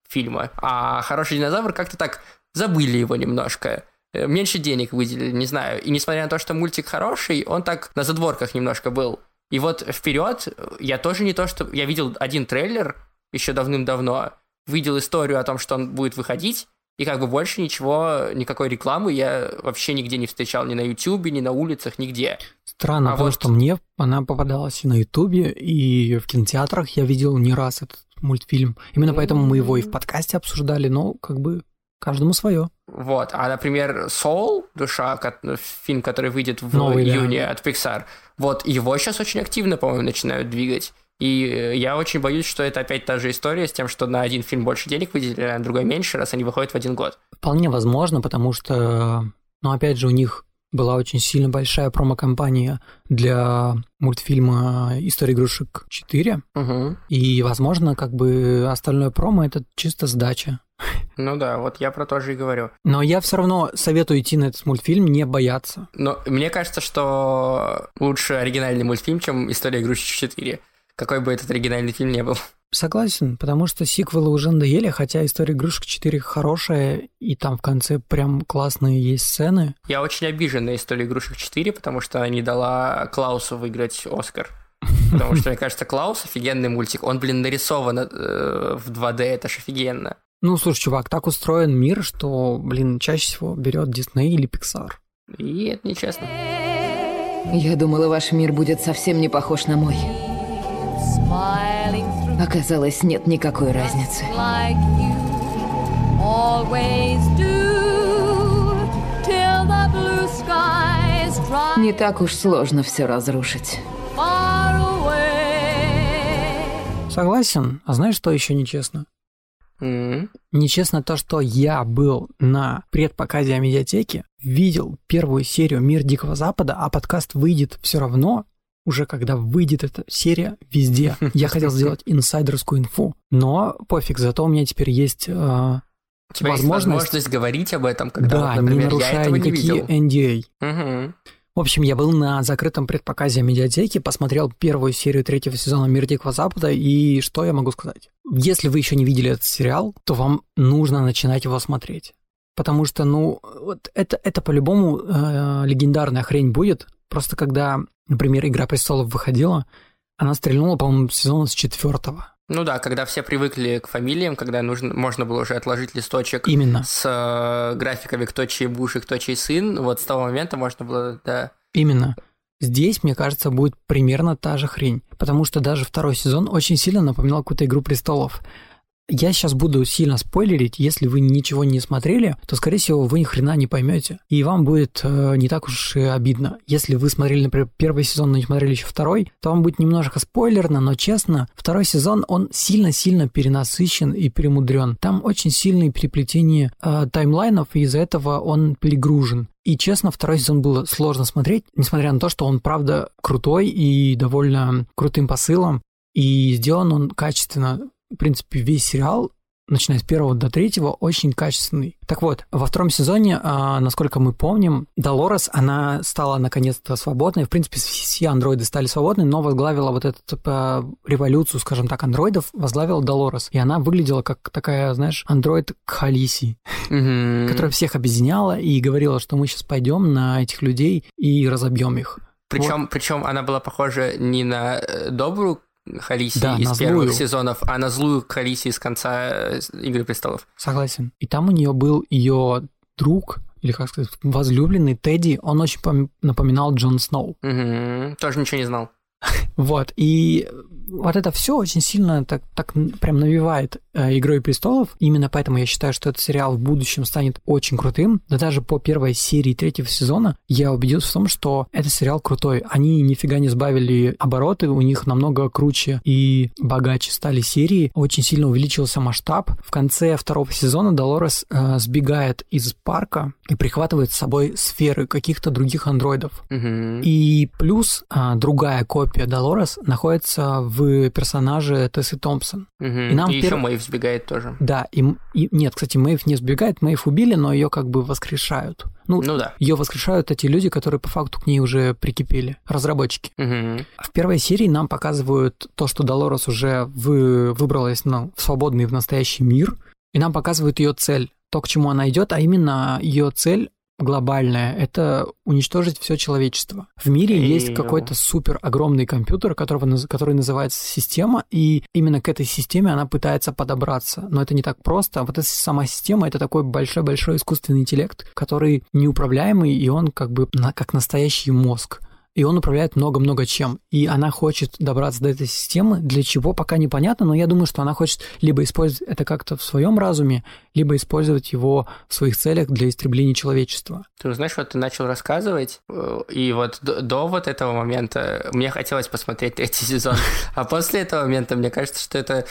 [0.09, 0.49] фильма.
[0.57, 2.21] А хороший динозавр как-то так
[2.53, 3.83] забыли его немножко.
[4.13, 5.81] Э, Меньше денег выделили, не знаю.
[5.81, 9.19] И несмотря на то, что мультик хороший, он так на задворках немножко был.
[9.53, 10.47] И вот вперед
[10.79, 11.69] я тоже не то, что...
[11.71, 12.95] Я видел один трейлер
[13.31, 14.31] еще давным-давно,
[14.65, 19.13] видел историю о том, что он будет выходить, и как бы больше ничего, никакой рекламы
[19.13, 22.39] я вообще нигде не встречал, ни на Ютубе, ни на улицах, нигде.
[22.65, 27.05] Странно, А потому вот- что мне она попадалась и на Ютубе, и в кинотеатрах я
[27.05, 28.75] видел не раз этот мультфильм.
[28.95, 31.61] Именно поэтому мы его и в подкасте обсуждали, но как бы
[32.03, 32.69] каждому свое.
[32.87, 33.29] Вот.
[33.33, 35.19] А, например, Soul, душа,
[35.83, 37.11] фильм, который выйдет в Новый, да.
[37.11, 38.03] июне от Pixar,
[38.37, 40.93] вот его сейчас очень активно, по-моему, начинают двигать.
[41.19, 44.21] И э, я очень боюсь, что это опять та же история с тем, что на
[44.21, 47.19] один фильм больше денег выделили, а на другой меньше, раз они выходят в один год.
[47.31, 49.25] Вполне возможно, потому что,
[49.61, 56.41] ну, опять же, у них была очень сильно большая промо-компания для мультфильма «История игрушек 4»,
[56.55, 56.97] Угу.
[57.09, 60.59] и, возможно, как бы остальное промо— это чисто сдача.
[61.15, 62.71] Ну да, вот я про то же и говорю.
[62.83, 65.87] Но я все равно советую идти на этот мультфильм, не бояться.
[65.93, 70.59] Но мне кажется, что лучше оригинальный мультфильм, чем «История игрушек 4»,
[70.95, 72.35] какой бы этот оригинальный фильм не был.
[72.73, 77.99] Согласен, потому что сиквелы уже надоели, хотя «История игрушек 4» хорошая, и там в конце
[77.99, 79.75] прям классные есть сцены.
[79.87, 84.49] Я очень обижен на «Историю игрушек 4», потому что она не дала Клаусу выиграть Оскар.
[85.11, 87.03] Потому что, мне кажется, Клаус офигенный мультик.
[87.03, 90.17] Он, блин, нарисован э, в 2D, это ж офигенно.
[90.41, 94.89] Ну, слушай, чувак, так устроен мир, что, блин, чаще всего берет Дисней или Pixar.
[95.37, 96.27] И это нечестно.
[97.53, 99.95] Я думала, ваш мир будет совсем не похож на мой.
[102.39, 104.25] Оказалось, нет никакой разницы.
[111.77, 113.79] Не так уж сложно все разрушить.
[117.09, 117.81] Согласен.
[117.85, 119.05] А знаешь, что еще нечестно?
[119.79, 120.29] М.
[120.51, 126.75] Нечестно то, что я был на предпоказе о медиатеке, видел первую серию «Мир Дикого Запада»,
[126.79, 128.45] а подкаст выйдет все равно,
[128.85, 131.17] уже когда выйдет эта серия везде.
[131.33, 136.51] Я хотел сделать инсайдерскую инфу, но пофиг, зато у меня теперь есть э, У тебя
[136.51, 139.51] есть возможность, возможность говорить об этом, когда, да, вот, например, не я нарушая этого не
[139.51, 139.85] никакие видел.
[139.87, 140.43] NDA.
[140.61, 141.15] Мгм.
[141.55, 146.31] В общем, я был на закрытом предпоказе медиатеки, посмотрел первую серию третьего сезона «Мир Дикого
[146.31, 148.09] Запада», и что я могу сказать?
[148.31, 152.15] Если вы еще не видели этот сериал, то вам нужно начинать его смотреть.
[152.55, 156.87] Потому что, ну, вот это, это по-любому э, легендарная хрень будет.
[157.13, 159.67] Просто когда, например, «Игра престолов» выходила,
[160.17, 162.33] она стрельнула, по-моему, с сезона с четвертого.
[162.49, 166.83] Ну да, когда все привыкли к фамилиям, когда нужно, можно было уже отложить листочек Именно.
[166.83, 170.85] с э, графиками, кто чей муж и кто чей сын, вот с того момента можно
[170.85, 171.51] было, да.
[171.71, 172.15] Именно.
[172.59, 177.01] Здесь, мне кажется, будет примерно та же хрень, потому что даже второй сезон очень сильно
[177.01, 178.41] напоминал какую-то «Игру престолов».
[179.09, 183.23] Я сейчас буду сильно спойлерить, если вы ничего не смотрели, то, скорее всего, вы ни
[183.25, 186.57] хрена не поймете, и вам будет э, не так уж и обидно.
[186.67, 190.19] Если вы смотрели, например, первый сезон, но не смотрели еще второй, то вам будет немножко
[190.19, 194.95] спойлерно, но честно, второй сезон, он сильно-сильно перенасыщен и перемудрен.
[195.01, 199.49] Там очень сильные переплетения э, таймлайнов, и из-за этого он перегружен.
[199.65, 204.15] И честно, второй сезон было сложно смотреть, несмотря на то, что он, правда, крутой и
[204.15, 205.81] довольно крутым посылом.
[206.13, 207.79] И сделан он качественно.
[208.13, 209.31] В принципе, весь сериал,
[209.67, 211.97] начиная с первого до третьего, очень качественный.
[212.05, 217.45] Так вот, во втором сезоне, а, насколько мы помним, Долорес, она стала наконец-то свободной.
[217.45, 222.49] В принципе, все андроиды стали свободны, но возглавила вот эту типа, революцию, скажем так, андроидов,
[222.53, 223.49] возглавила Долорес.
[223.51, 226.57] И она выглядела как такая, знаешь, андроид Кхалиси
[226.89, 227.47] Мгм.
[227.47, 232.19] которая всех объединяла и говорила, что мы сейчас пойдем на этих людей и разобьем их.
[232.49, 235.61] Причем, причем она была похожа не на э, добрую
[235.99, 237.13] Халиси Да, из первых злую.
[237.13, 240.47] сезонов, а на злую Халиси из конца э, Игры престолов.
[240.55, 241.11] Согласен.
[241.19, 242.67] И там у нее был ее
[242.97, 247.37] друг, или как сказать, возлюбленный Тедди, он очень пом- напоминал Джон Сноу.
[247.41, 248.15] Мгм.
[248.17, 248.89] Тоже ничего не знал.
[249.55, 250.47] Вот, и
[250.87, 254.89] вот это все очень сильно так, так прям навевает э, «Игрой престолов».
[254.99, 258.21] Именно поэтому я считаю, что этот сериал в будущем станет очень крутым.
[258.29, 262.63] Да даже по первой серии третьего сезона я убедился в том, что этот сериал крутой.
[262.69, 267.91] Они нифига не сбавили обороты, у них намного круче и богаче стали серии.
[267.93, 269.51] Очень сильно увеличился масштаб.
[269.65, 275.49] В конце второго сезона Долорес э, сбегает из парка и прихватывает с собой сферы каких-то
[275.49, 276.43] других андроидов.
[276.49, 277.01] Мгм.
[277.01, 282.67] И плюс а, другая копия Долорес находится в персонаже Тессы Томпсон.
[282.79, 283.09] Мгм.
[283.09, 284.55] И нам И еще перв- Мэйв сбегает тоже.
[284.59, 288.85] Да, и, и- нет, кстати, Мэйв не сбегает, Мэйв убили, но ее как бы воскрешают.
[289.07, 289.53] Ну, Ну да.
[289.59, 293.31] ее воскрешают эти люди, которые по факту к ней уже прикипели, разработчики.
[293.37, 293.85] Мгм.
[293.97, 298.93] В первой серии нам показывают то, что Долорес уже вы, выбралась ну, в свободный, в
[298.93, 299.77] настоящий мир,
[300.13, 303.69] и нам показывают ее цель, то, к чему она идет, а именно ее цель
[303.99, 306.87] глобальная— это уничтожить все человечество.
[306.95, 312.29] В мире И- есть какой-то супер огромный компьютер, которого, который называется система, и именно к
[312.29, 314.27] этой системе она пытается подобраться.
[314.29, 315.21] Но это не так просто.
[315.21, 320.47] Вот эта сама система— это такой большой-большой искусственный интеллект, который неуправляемый, и он как бы
[320.53, 322.01] на- как настоящий мозг
[322.35, 323.79] и он управляет много-много чем.
[323.91, 327.81] И она хочет добраться до этой системы, для чего пока непонятно, но я думаю, что
[327.81, 332.67] она хочет либо использовать это как-то в своем разуме, либо использовать его в своих целях
[332.67, 334.05] для истребления человечества.
[334.19, 338.69] Ты знаешь, вот ты начал рассказывать, э, и вот до, до вот этого момента мне
[338.69, 340.15] хотелось посмотреть третий сезон,
[340.55, 342.45] а после этого момента мне кажется, что это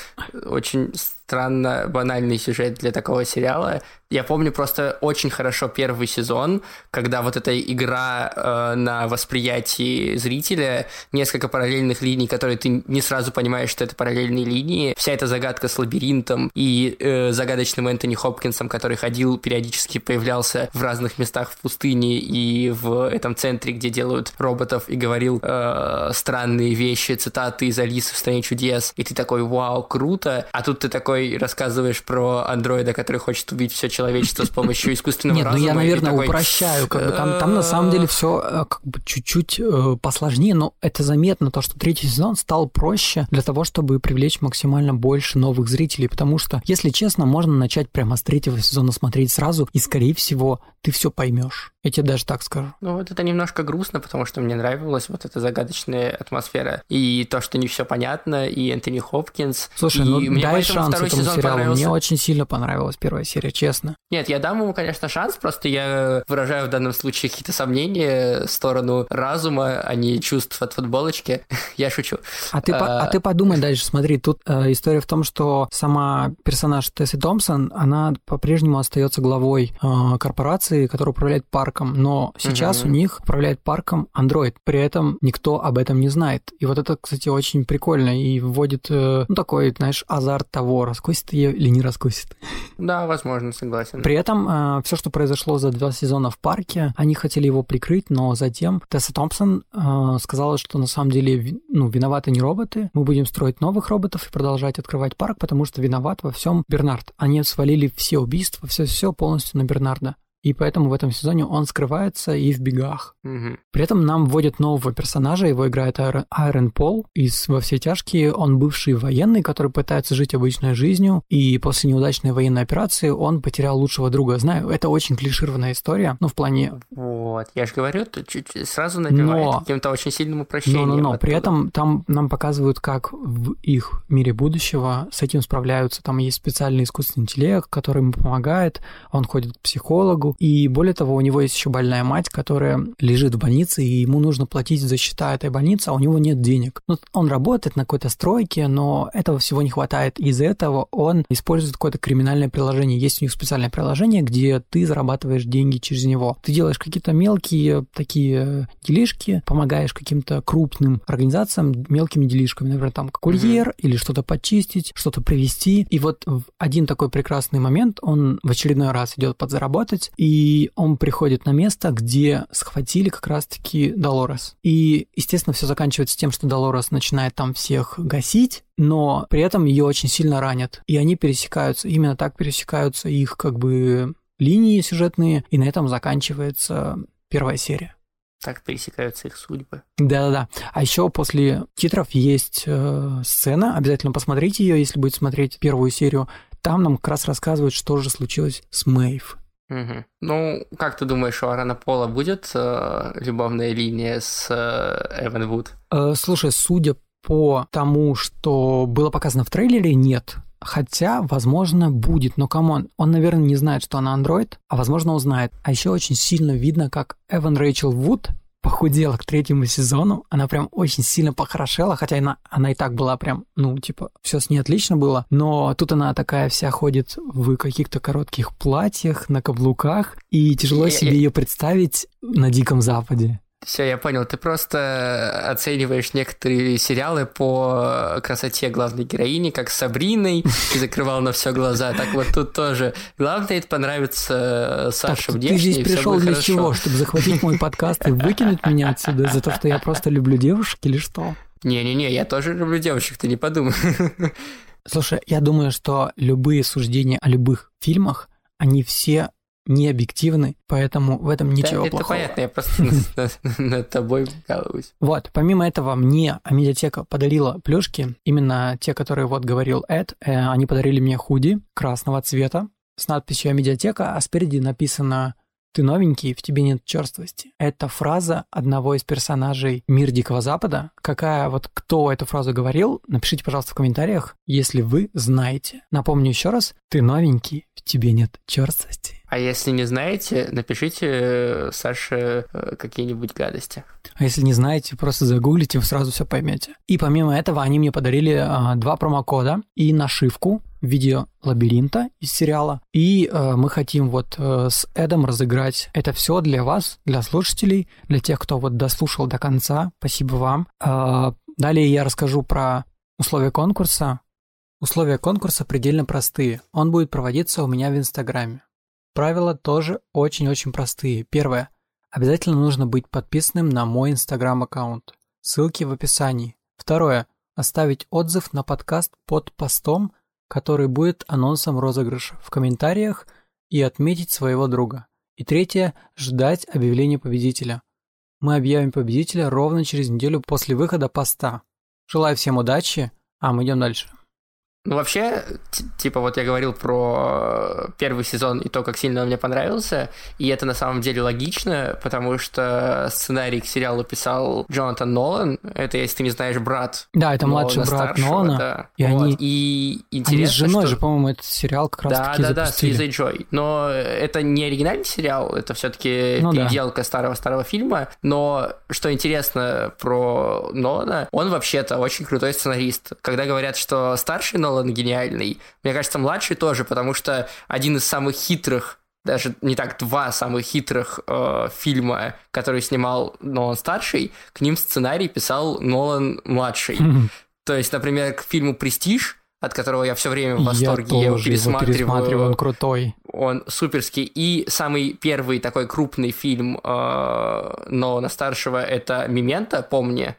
[0.44, 0.92] очень
[1.26, 3.82] странно банальный сюжет для такого сериала.
[4.10, 6.60] Я помню просто очень хорошо первый сезон,
[6.90, 13.32] когда вот эта игра э, на восприятии зрителя, несколько параллельных линий, которые ты не сразу
[13.32, 18.68] понимаешь, что это параллельные линии, вся эта загадка с лабиринтом и э, загадочным Энтони Хопкинсом,
[18.68, 24.34] который ходил, периодически появлялся в разных местах в пустыне и в этом центре, где делают
[24.36, 29.42] роботов, и говорил э, странные вещи, цитаты из Алисы в стране чудес, и ты такой,
[29.42, 34.48] вау, круто, а тут ты такой рассказываешь про андроида, который хочет убить все человечество с
[34.48, 35.66] помощью искусственного Нет, ну разума.
[35.66, 36.88] я, и наверное, такой, упрощаю.
[36.88, 41.02] Как бы там, там на самом деле все как бы чуть-чуть э, посложнее, но это
[41.02, 46.08] заметно, то, что третий сезон стал проще для того, чтобы привлечь максимально больше новых зрителей,
[46.08, 50.60] потому что, если честно, можно начать прямо с третьего сезона смотреть сразу, и, скорее всего,
[50.82, 51.72] ты все поймешь.
[51.84, 52.72] Я тебе даже так скажу.
[52.80, 56.82] Ну вот это немножко грустно, потому что мне нравилась вот эта загадочная атмосфера.
[56.88, 59.70] И то, что не все понятно, и Энтони Хопкинс.
[59.74, 61.54] Слушай, и ну дай шанс второй этому сезон сериалу.
[61.56, 61.82] понравился.
[61.82, 63.96] Мне очень сильно понравилась первая серия, честно.
[64.10, 68.50] Нет, я дам ему, конечно, шанс, просто я выражаю в данном случае какие-то сомнения в
[68.50, 71.44] сторону разума, а не чувств от футболочки.
[71.76, 72.18] я шучу.
[72.50, 76.32] А ты, по- а ты подумай дальше, смотри, тут э, история в том, что сама
[76.44, 82.88] персонаж Тесси Томпсон, она по-прежнему остается главой э, корпорации, которая управляет парком, но сейчас у
[82.88, 86.50] них управляет парком андроид, при этом никто об этом не знает.
[86.58, 91.32] И вот это, кстати, очень прикольно и вводит, э, ну, такой, знаешь, азарт того, раскусит
[91.32, 92.36] ее или не раскусит.
[92.78, 94.02] Да, возможно, согласен.
[94.02, 98.34] При этом все, что произошло за два сезона в парке, они хотели его прикрыть, но
[98.34, 103.26] затем Тесса Томпсон э, сказала, что на самом деле ну, виноваты не роботы, мы будем
[103.26, 107.12] строить новых роботов и продолжать открывать парк, потому что виноват во всем Бернард.
[107.16, 110.16] Они свалили все убийства, все-все полностью на Бернарда.
[110.42, 113.14] И поэтому в этом сезоне он скрывается и в бегах.
[113.22, 113.58] Мгм.
[113.70, 118.32] При этом нам вводят нового персонажа, его играет Айрон, Айрон Пол из «Во все тяжкие».
[118.32, 123.78] Он бывший военный, который пытается жить обычной жизнью, и после неудачной военной операции он потерял
[123.78, 124.38] лучшего друга.
[124.38, 126.80] Знаю, это очень клишированная история, ну, в плане...
[126.90, 130.88] Вот, я же говорю, тут чуть сразу набивает Но- каким-то очень сильным упрощением.
[130.88, 136.02] Но-но-но, при этом там нам показывают, как в их мире будущего с этим справляются.
[136.02, 138.80] Там есть специальный искусственный интеллект, который ему помогает,
[139.12, 143.34] он ходит к психологу, и более того, у него есть еще больная мать, которая лежит
[143.34, 146.82] в больнице, и ему нужно платить за счета этой больницы, а у него нет денег.
[146.88, 150.18] Ну, он работает на какой-то стройке, но этого всего не хватает.
[150.18, 152.98] Из-за этого он использует какое-то криминальное приложение.
[152.98, 156.36] Есть у них специальное приложение, где ты зарабатываешь деньги через него.
[156.42, 163.74] Ты делаешь какие-то мелкие такие делишки, помогаешь каким-то крупным организациям мелкими делишками, например, там курьер
[163.78, 165.86] или что-то почистить, что-то привезти.
[165.90, 170.98] И вот в один такой прекрасный момент он в очередной раз идет подзаработать, и он
[170.98, 174.54] приходит на место, где схватили как раз-таки Долорес.
[174.62, 179.82] И, естественно, все заканчивается тем, что Долорес начинает там всех гасить, но при этом ее
[179.82, 180.80] очень сильно ранят.
[180.86, 186.98] И они пересекаются, именно так пересекаются их как бы линии сюжетные, и на этом заканчивается
[187.28, 187.96] первая серия.
[188.44, 189.82] Так пересекаются их судьбы.
[189.98, 190.48] Да-да-да.
[190.72, 196.28] А еще после титров есть э, сцена, обязательно посмотрите ее, если будете смотреть первую серию.
[196.60, 199.36] Там нам как раз рассказывают, что же случилось с Мэйв.
[199.72, 200.04] Мгм.
[200.20, 205.72] Ну, как ты думаешь, у Аарона Пола будет э, любовная линия с э, Эван Вуд?
[205.90, 206.96] Э, слушай, судя
[207.26, 210.36] по тому, что было показано в трейлере, нет.
[210.60, 215.14] Хотя, возможно, будет, но come on, он, наверное, не знает, что она андроид, а возможно
[215.14, 215.52] узнает.
[215.62, 218.28] А еще очень сильно видно, как Эван Рэйчел Вуд
[218.62, 223.16] похудела к третьему сезону, она прям очень сильно похорошела, хотя она, она и так была
[223.16, 227.56] прям, ну, типа, все с ней отлично было, но тут она такая вся ходит в
[227.56, 233.40] каких-то коротких платьях, на каблуках, и тяжело себе ее представить на Диком Западе.
[233.64, 234.24] Все, я понял.
[234.24, 241.32] Ты просто оцениваешь некоторые сериалы по красоте главной героини, как с Сабриной, ты закрывал на
[241.32, 241.92] все глаза.
[241.92, 242.92] Так вот тут тоже.
[243.18, 245.56] Главное, это понравится Саше так, внешне.
[245.56, 246.42] Ты здесь пришел для хорошо.
[246.42, 246.74] чего?
[246.74, 250.80] Чтобы захватить мой подкаст и выкинуть меня отсюда за то, что я просто люблю девушек
[250.82, 251.34] или что?
[251.62, 253.74] Не-не-не, я тоже люблю девушек, ты не подумай.
[254.84, 259.30] Слушай, я думаю, что любые суждения о любых фильмах, они все
[259.66, 262.16] не объективны, поэтому в этом ничего да, плохого.
[262.16, 263.30] Это понятно, я просто
[263.62, 264.94] над тобой прикалываюсь.
[265.00, 270.66] Вот, помимо этого, мне медиатека подарила плюшки, именно те, которые вот говорил Эд, э, они
[270.66, 275.34] подарили мне худи красного цвета с надписью «Медиатека», а спереди написано
[275.72, 277.52] «Ты новенький, в тебе нет черствости».
[277.58, 280.90] Это фраза одного из персонажей «Мир Дикого Запада».
[280.96, 285.82] Какая вот кто эту фразу говорил, напишите, пожалуйста, в комментариях, если вы знаете.
[285.90, 289.22] Напомню еще раз, «Ты новенький, в тебе нет черствости».
[289.32, 293.82] А если не знаете, напишите э, Саше э, какие-нибудь гадости.
[294.14, 296.74] А если не знаете, просто загуглите, вы сразу все поймете.
[296.86, 302.82] И помимо этого, они мне подарили а, два промокода и нашивку виде лабиринта из сериала.
[302.92, 307.88] И э, мы хотим вот э, с Эдом разыграть это все для вас, для слушателей,
[308.08, 309.92] для тех, кто вот дослушал до конца.
[309.98, 310.68] Спасибо вам.
[310.84, 312.84] Э, далее я расскажу про
[313.18, 314.20] условия конкурса.
[314.80, 316.60] Условия конкурса предельно простые.
[316.72, 318.62] Он будет проводиться у меня в Инстаграме.
[319.14, 321.24] Правила тоже очень-очень простые.
[321.24, 321.68] Первое.
[322.10, 325.14] Обязательно нужно быть подписанным на мой инстаграм-аккаунт.
[325.40, 326.56] Ссылки в описании.
[326.76, 327.26] Второе.
[327.54, 330.12] Оставить отзыв на подкаст под постом,
[330.52, 333.26] который будет анонсом розыгрыша в комментариях
[333.70, 335.06] и отметить своего друга.
[335.34, 335.94] И третье.
[336.14, 337.80] Ждать объявления победителя.
[338.38, 341.62] Мы объявим победителя ровно через неделю после выхода поста.
[342.06, 344.10] Желаю всем удачи, а мы идем дальше.
[344.84, 345.44] Ну, вообще,
[345.96, 350.48] типа, вот я говорил про первый сезон и то, как сильно он мне понравился, и
[350.48, 356.16] это на самом деле логично, потому что сценарий к сериалу писал Джонатан Нолан, это, если
[356.16, 358.88] ты не знаешь, брат Да, это Нолана младший брат старшего, Нолана, да.
[358.96, 359.22] и вот.
[359.22, 360.90] они, и интересно, они с женой что...
[360.90, 362.82] же, по-моему, этот сериал как раз да, таки да, да, с.
[362.82, 363.46] Лизой Джой.
[363.52, 366.64] Но это не оригинальный сериал, это все-таки Ну да.
[366.64, 368.08] переделка старого-старого фильма.
[368.22, 373.12] Но что интересно про Нолана, он вообще-то очень крутой сценарист.
[373.22, 378.34] Когда говорят, что старший Нолан гениальный, мне кажется, младший тоже, потому что один из самых
[378.34, 384.76] хитрых даже не так, два самых хитрых э, фильма, которые снимал Нолан старший, к ним
[384.76, 386.98] сценарий писал Нолан младший.
[387.64, 391.36] То есть, например, к фильму Престиж, от которого я все время в восторге, я, его
[391.36, 391.94] тоже его пересматриваю.
[391.94, 393.14] пересматриваю, он крутой.
[393.32, 394.24] Он суперский.
[394.24, 400.34] И самый первый такой крупный фильм э, Нолана старшего это «Мемента», помни,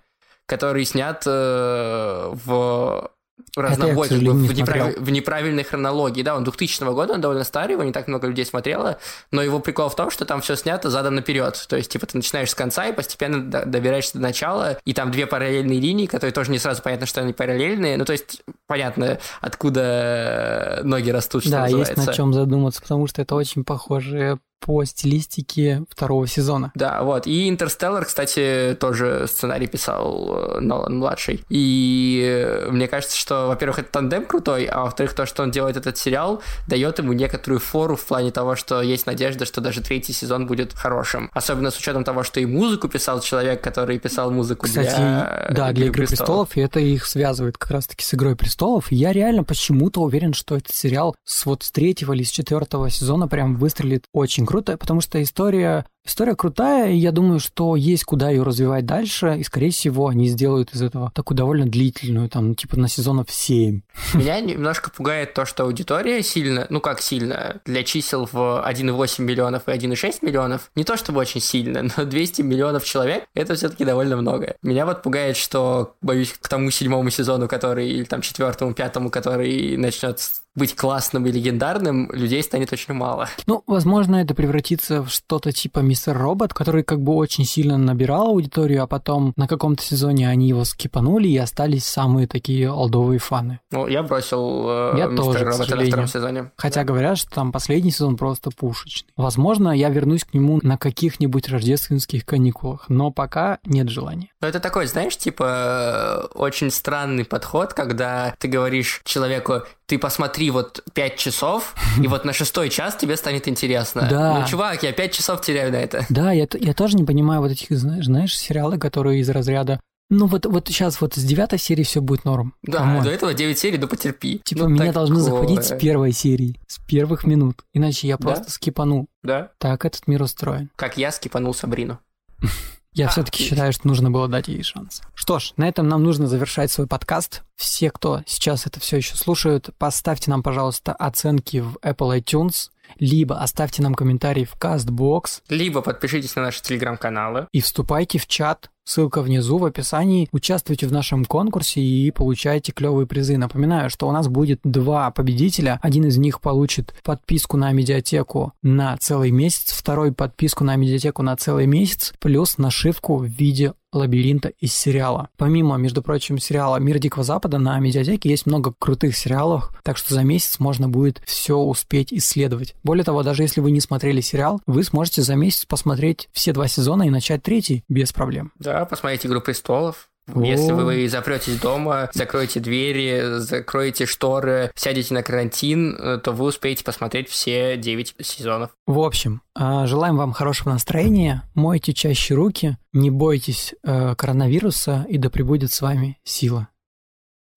[0.45, 3.11] который снят э, в
[3.55, 6.23] разнобой, как бы, сожалению, не в, неправ- в неправильной хронологии.
[6.23, 8.97] Да, он 2000 года, он довольно старый, его не так много людей смотрело,
[9.31, 11.65] но его прикол в том, что там все снято задом наперед.
[11.69, 15.11] То есть, типа, ты начинаешь с конца и постепенно до- добираешься до начала, и там
[15.11, 17.97] две параллельные линии, которые тоже не сразу понятно, что они параллельные.
[17.97, 21.93] Ну, то есть, понятно, откуда ноги растут, что да, называется.
[21.93, 26.71] есть над чем задуматься, потому что это очень похоже по стилистике второго сезона.
[26.73, 27.27] Да, вот.
[27.27, 31.43] И «Интерстеллар», кстати, тоже сценарий писал э, Нолан младший.
[31.49, 35.97] И мне кажется, что, во-первых, это тандем крутой, а во-вторых, то, что он делает этот
[35.97, 40.47] сериал, дает ему некоторую фору в плане того, что есть надежда, что даже третий сезон
[40.47, 41.29] будет хорошим.
[41.33, 45.71] Особенно с учетом того, что и музыку писал человек, который писал музыку Кстати, для да,
[45.73, 48.91] для «Игры престолов», и это их связывает как раз-таки с «Игрой престолов».
[48.91, 52.89] И я реально почему-то уверен, что этот сериал с вот с третьего или с четвертого
[52.89, 58.03] сезона прям выстрелит очень круто, потому что история, история крутая, и я думаю, что есть
[58.03, 62.53] куда ее развивать дальше, и, скорее всего, они сделают из этого такую довольно длительную, там,
[62.53, 63.81] типа на сезонов 7.
[64.13, 69.63] Меня немножко пугает то, что аудитория сильно, ну как сильно, для чисел в 1,8 миллионов
[69.67, 74.17] и 1,6 миллионов, не то чтобы очень сильно, но 200 миллионов человек, это все-таки довольно
[74.17, 74.55] много.
[74.61, 79.77] Меня вот пугает, что, боюсь, к тому седьмому сезону, который, или там четвертому, пятому, который
[79.77, 80.19] начнет
[80.55, 83.27] быть классным и легендарным, людей станет очень мало.
[83.47, 88.27] Ну, возможно, это превратится в что-то типа Мистер Робот, который как бы очень сильно набирал
[88.27, 93.59] аудиторию, а потом на каком-то сезоне они его скипанули и остались самые такие олдовые фаны.
[93.71, 96.51] Ну, я бросил э, Я Мистера тоже, Робота на втором сезоне.
[96.57, 99.09] Хотя говорят, что там последний сезон просто пушечный.
[99.17, 104.29] Возможно, я вернусь к нему на каких-нибудь рождественских каникулах, но пока нет желания.
[104.41, 110.42] Ну, это такой, знаешь, типа, э, очень странный подход, когда ты говоришь человеку, ты посмотри
[110.51, 114.07] вот пять часов, и вот на шестой час тебе станет интересно.
[114.09, 114.39] Да.
[114.39, 116.05] Ну, чувак, я пять часов теряю на это.
[116.09, 119.79] Да, я, я тоже не понимаю вот этих, знаешь, знаешь, сериалы, которые из разряда
[120.09, 122.53] ну вот, вот сейчас вот с девятой серии все будет норм.
[122.61, 123.03] Да, Come on.
[123.03, 124.41] до этого 9 серий, ну потерпи.
[124.43, 125.31] Типа Ну, меня должны такое.
[125.41, 127.61] захватить с первой серии, с первых минут.
[127.73, 128.27] Иначе я Да?
[128.27, 129.07] просто скипану.
[129.23, 130.69] Да, Так этот мир устроен.
[130.75, 131.97] как я скипанул Сабрину.
[132.93, 133.55] Я А, все-таки отлично.
[133.55, 135.01] считаю, что нужно было дать ей шанс.
[135.15, 137.43] Что ж, на этом нам нужно завершать свой подкаст.
[137.55, 142.69] Все, кто сейчас это все еще слушают, поставьте нам, пожалуйста, оценки в Apple iTunes,
[142.99, 147.47] либо оставьте нам комментарий в CastBox Либо подпишитесь на наши телеграм-каналы.
[147.51, 148.69] и вступайте в чат.
[148.85, 150.27] Ссылка внизу в описании.
[150.31, 153.37] Участвуйте в нашем конкурсе и получайте клевые призы.
[153.37, 155.79] Напоминаю, что у нас будет два победителя.
[155.81, 161.35] Один из них получит подписку на медиатеку на целый месяц, второй подписку на медиатеку на
[161.37, 165.29] целый месяц, плюс нашивку в виде лабиринта из сериала.
[165.37, 170.13] Помимо, между прочим, сериала «Мир Дикого Запада» на медиатеке есть много крутых сериалов, так что
[170.13, 172.75] за месяц можно будет все успеть исследовать.
[172.83, 176.67] Более того, даже если вы не смотрели сериал, вы сможете за месяц посмотреть все два
[176.67, 178.51] сезона и начать третий без проблем.
[178.59, 180.09] Да, посмотрите «Игру престолов».
[180.35, 187.27] Если вы запретесь дома, закроете двери, закроете шторы, сядете на карантин, то вы успеете посмотреть
[187.27, 188.71] все 9 сезонов.
[188.87, 195.17] В общем, а, желаем вам хорошего настроения, мойте чаще руки, не бойтесь э, коронавируса и
[195.17, 196.69] да пребудет с вами сила.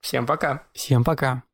[0.00, 0.64] Всем пока!
[0.72, 1.45] Всем пока!